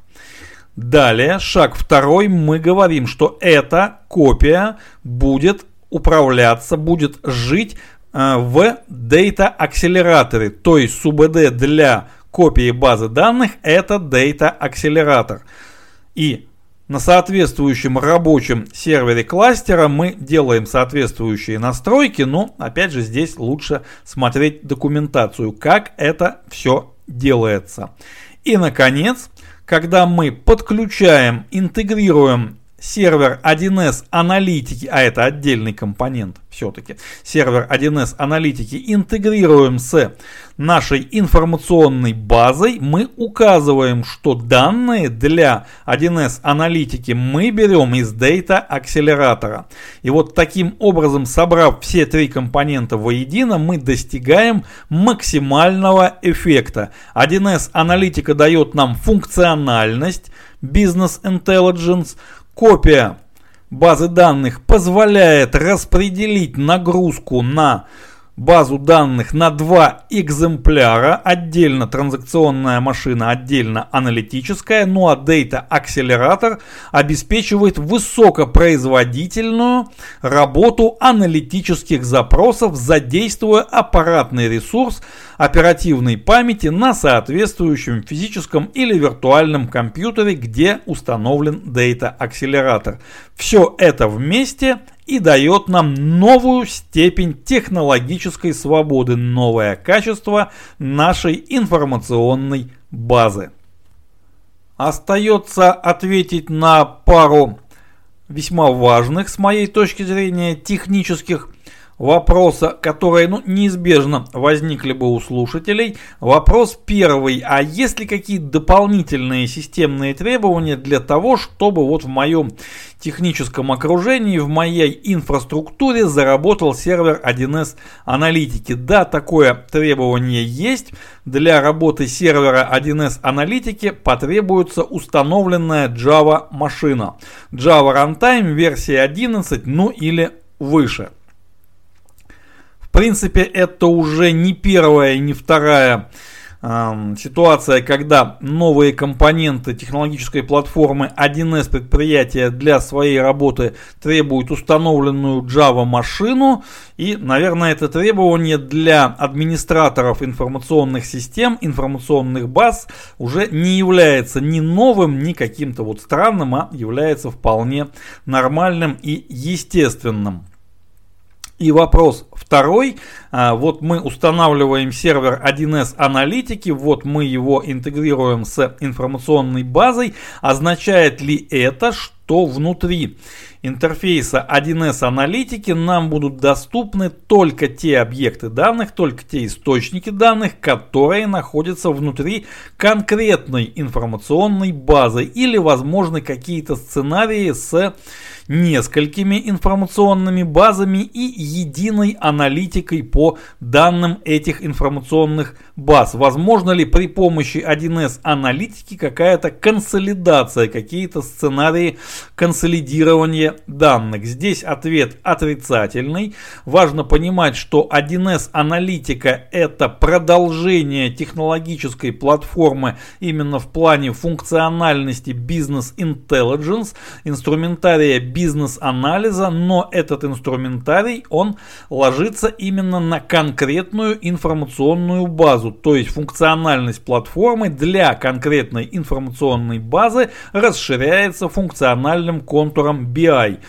Далее, 0.82 1.40
шаг 1.40 1.76
второй, 1.76 2.30
мы 2.30 2.58
говорим, 2.58 3.06
что 3.06 3.38
эта 3.42 4.00
копия 4.08 4.78
будет 5.04 5.66
управляться, 5.90 6.78
будет 6.78 7.20
жить 7.22 7.76
э, 8.14 8.38
в 8.38 8.78
Data 8.90 9.48
акселераторе, 9.48 10.50
то 10.50 10.78
есть 10.78 11.06
SUBD 11.06 11.50
для 11.50 12.08
копии 12.32 12.72
базы 12.72 13.10
данных 13.10 13.52
это 13.62 13.96
Data 13.96 14.58
Accelerator. 14.58 15.42
И 16.16 16.48
на 16.88 17.02
соответствующем 17.02 17.98
рабочем 17.98 18.66
сервере 18.72 19.26
кластера 19.26 19.90
мы 19.90 20.16
делаем 20.18 20.66
соответствующие 20.66 21.60
настройки, 21.60 22.22
но 22.22 22.56
опять 22.58 22.94
же 22.94 23.02
здесь 23.02 23.38
лучше 23.38 23.82
смотреть 24.06 24.66
документацию, 24.66 25.52
как 25.52 25.92
это 25.98 26.40
все 26.50 26.94
делается. 27.06 27.90
И 28.46 28.56
наконец, 28.56 29.30
когда 29.70 30.08
мы 30.08 30.32
подключаем, 30.32 31.46
интегрируем 31.52 32.58
сервер 32.80 33.40
1С 33.44 34.06
аналитики, 34.10 34.88
а 34.88 35.00
это 35.02 35.26
отдельный 35.26 35.74
компонент 35.74 36.38
все-таки, 36.50 36.96
сервер 37.22 37.68
1С 37.70 38.16
аналитики 38.18 38.82
интегрируем 38.88 39.78
с 39.78 40.12
нашей 40.60 41.08
информационной 41.10 42.12
базой, 42.12 42.80
мы 42.82 43.08
указываем, 43.16 44.04
что 44.04 44.36
данные 44.36 45.10
для 45.10 45.66
1С 45.88 46.42
аналитики 46.44 47.14
мы 47.14 47.50
берем 47.50 47.96
из 47.96 48.14
Data 48.14 48.58
акселератора. 48.58 49.68
И 50.02 50.10
вот 50.10 50.36
таким 50.36 50.76
образом, 50.80 51.26
собрав 51.26 51.80
все 51.82 52.06
три 52.06 52.28
компонента 52.28 52.98
воедино, 52.98 53.58
мы 53.58 53.78
достигаем 53.78 54.66
максимального 54.90 56.18
эффекта. 56.22 56.92
1С 57.16 57.70
аналитика 57.72 58.36
дает 58.36 58.76
нам 58.76 58.96
функциональность, 58.96 60.30
бизнес 60.62 61.22
intelligence, 61.24 62.18
Копия 62.54 63.18
базы 63.70 64.10
данных 64.10 64.62
позволяет 64.66 65.56
распределить 65.56 66.58
нагрузку 66.58 67.42
на 67.42 67.86
базу 68.40 68.80
данных 68.80 69.34
на 69.34 69.52
два 69.52 70.06
экземпляра, 70.10 71.16
отдельно 71.16 71.88
транзакционная 71.88 72.80
машина, 72.80 73.32
отдельно 73.32 73.90
аналитическая, 73.92 74.86
ну 74.86 75.10
а 75.10 75.18
Data 75.18 75.66
акселератор 75.70 76.60
обеспечивает 76.92 77.78
высокопроизводительную 77.78 79.88
работу 80.22 80.96
аналитических 81.02 82.06
запросов, 82.06 82.76
задействуя 82.76 83.62
аппаратный 83.62 84.48
ресурс 84.48 85.02
оперативной 85.38 86.18
памяти 86.18 86.68
на 86.68 86.94
соответствующем 86.94 88.04
физическом 88.04 88.66
или 88.74 88.98
виртуальном 88.98 89.68
компьютере, 89.68 90.36
где 90.36 90.80
установлен 90.86 91.62
Data 91.66 92.14
акселератор. 92.18 93.02
Все 93.36 93.76
это 93.78 94.08
вместе 94.08 94.80
и 95.10 95.18
дает 95.18 95.68
нам 95.68 95.96
новую 95.96 96.68
степень 96.68 97.34
технологической 97.44 98.54
свободы, 98.54 99.16
новое 99.16 99.76
качество 99.76 100.52
нашей 100.78 101.44
информационной 101.50 102.72
базы. 102.92 103.52
Остается 104.78 105.74
ответить 105.74 106.52
на 106.52 106.86
пару 106.86 107.60
весьма 108.28 108.72
важных, 108.72 109.30
с 109.30 109.40
моей 109.40 109.66
точки 109.66 110.04
зрения, 110.04 110.56
технических 110.56 111.50
вопроса, 112.00 112.76
которые 112.82 113.28
ну, 113.28 113.44
неизбежно 113.46 114.26
возникли 114.34 114.94
бы 114.94 115.12
у 115.12 115.20
слушателей. 115.20 115.98
Вопрос 116.20 116.80
первый. 116.84 117.44
А 117.46 117.62
есть 117.62 118.00
ли 118.00 118.08
какие 118.08 118.40
дополнительные 118.40 119.48
системные 119.48 120.14
требования 120.14 120.78
для 120.78 121.02
того, 121.02 121.38
чтобы 121.38 121.86
вот 121.86 122.06
в 122.06 122.08
моем 122.08 122.52
техническом 123.00 123.72
окружении, 123.72 124.40
в 124.40 124.48
моей 124.48 125.00
инфраструктуре 125.04 126.08
заработал 126.08 126.74
сервер 126.74 127.22
1С 127.24 127.76
аналитики? 128.06 128.74
Да, 128.74 129.04
такое 129.04 129.54
требование 129.54 130.44
есть. 130.44 130.94
Для 131.26 131.62
работы 131.62 132.08
сервера 132.08 132.68
1С 132.74 133.20
аналитики 133.22 133.92
потребуется 133.92 134.84
установленная 134.84 135.90
Java 135.90 136.48
машина. 136.50 137.18
Java 137.52 137.94
Runtime 137.94 138.54
версия 138.54 139.02
11, 139.02 139.68
ну 139.68 139.90
или 139.90 140.32
выше. 140.60 141.10
Принципе, 143.00 143.44
это 143.44 143.88
уже 143.88 144.34
не 144.34 144.52
первая 144.52 145.18
не 145.20 145.32
вторая 145.32 146.10
ситуация, 147.18 147.82
когда 147.82 148.36
новые 148.42 148.92
компоненты 148.92 149.74
технологической 149.74 150.44
платформы 150.44 151.10
1С 151.16 151.70
предприятия 151.70 152.50
для 152.50 152.82
своей 152.82 153.22
работы 153.22 153.76
требуют 154.02 154.52
установленную 154.52 155.44
Java 155.44 155.86
машину. 155.86 156.66
И, 156.98 157.16
наверное, 157.16 157.72
это 157.72 157.88
требование 157.88 158.58
для 158.58 159.06
администраторов 159.06 160.22
информационных 160.22 161.06
систем, 161.06 161.58
информационных 161.62 162.50
баз 162.50 162.86
уже 163.18 163.48
не 163.48 163.78
является 163.78 164.42
ни 164.42 164.60
новым, 164.60 165.20
ни 165.20 165.32
каким-то 165.32 165.84
вот 165.84 166.02
странным, 166.02 166.54
а 166.54 166.70
является 166.74 167.32
вполне 167.32 167.88
нормальным 168.26 168.98
и 169.02 169.26
естественным. 169.30 170.44
И 171.60 171.74
вопрос 171.74 172.26
второй. 172.32 172.96
А, 173.32 173.54
вот 173.54 173.82
мы 173.82 174.00
устанавливаем 174.00 174.94
сервер 174.94 175.44
1С 175.46 175.94
аналитики, 175.98 176.70
вот 176.70 177.04
мы 177.04 177.26
его 177.26 177.62
интегрируем 177.66 178.46
с 178.46 178.78
информационной 178.80 179.64
базой. 179.64 180.14
Означает 180.42 181.20
ли 181.20 181.36
это, 181.52 181.92
что 181.92 182.46
внутри 182.46 183.18
интерфейса 183.62 184.48
1С 184.50 185.06
аналитики 185.06 185.72
нам 185.72 186.10
будут 186.10 186.38
доступны 186.38 187.10
только 187.10 187.68
те 187.68 188.00
объекты 188.00 188.50
данных, 188.50 188.94
только 188.94 189.26
те 189.26 189.46
источники 189.46 190.12
данных, 190.12 190.62
которые 190.62 191.28
находятся 191.28 191.90
внутри 191.90 192.46
конкретной 192.78 193.70
информационной 193.76 194.72
базы 194.72 195.26
или 195.26 195.58
возможны 195.58 196.22
какие-то 196.22 196.78
сценарии 196.78 197.52
с 197.52 197.94
несколькими 198.50 199.42
информационными 199.46 200.44
базами 200.44 200.98
и 201.04 201.22
единой 201.22 202.18
аналитикой 202.20 203.04
по 203.04 203.38
данным 203.60 204.18
этих 204.26 204.66
информационных 204.66 205.56
баз. 205.76 206.16
Возможно 206.16 206.72
ли 206.72 206.84
при 206.84 207.08
помощи 207.08 207.64
1С 207.66 208.20
аналитики 208.24 208.98
какая-то 208.98 209.52
консолидация, 209.52 210.68
какие-то 210.68 211.22
сценарии 211.22 212.00
консолидирования 212.36 213.56
данных? 213.68 214.26
Здесь 214.26 214.64
ответ 214.64 215.18
отрицательный. 215.22 216.36
Важно 216.66 217.04
понимать, 217.04 217.56
что 217.56 217.88
1С 217.92 218.50
аналитика 218.52 219.48
это 219.52 219.90
продолжение 219.90 221.12
технологической 221.12 222.12
платформы 222.12 222.98
именно 223.20 223.60
в 223.60 223.68
плане 223.68 224.12
функциональности 224.12 225.32
бизнес 225.32 225.94
intelligence, 225.98 226.96
инструментария 227.24 228.20
бизнес-анализа, 228.40 229.50
но 229.50 229.90
этот 229.92 230.24
инструментарий, 230.24 231.26
он 231.30 231.58
ложится 231.90 232.48
именно 232.48 233.02
на 233.02 233.20
конкретную 233.20 234.18
информационную 234.22 235.28
базу, 235.28 235.72
то 235.72 235.98
есть 235.98 236.12
функциональность 236.12 237.04
платформы 237.04 237.68
для 237.70 238.14
конкретной 238.14 238.88
информационной 238.90 239.80
базы 239.80 240.30
расширяется 240.54 241.50
функциональным 241.50 242.40
контуром 242.40 243.14
BI. 243.14 243.60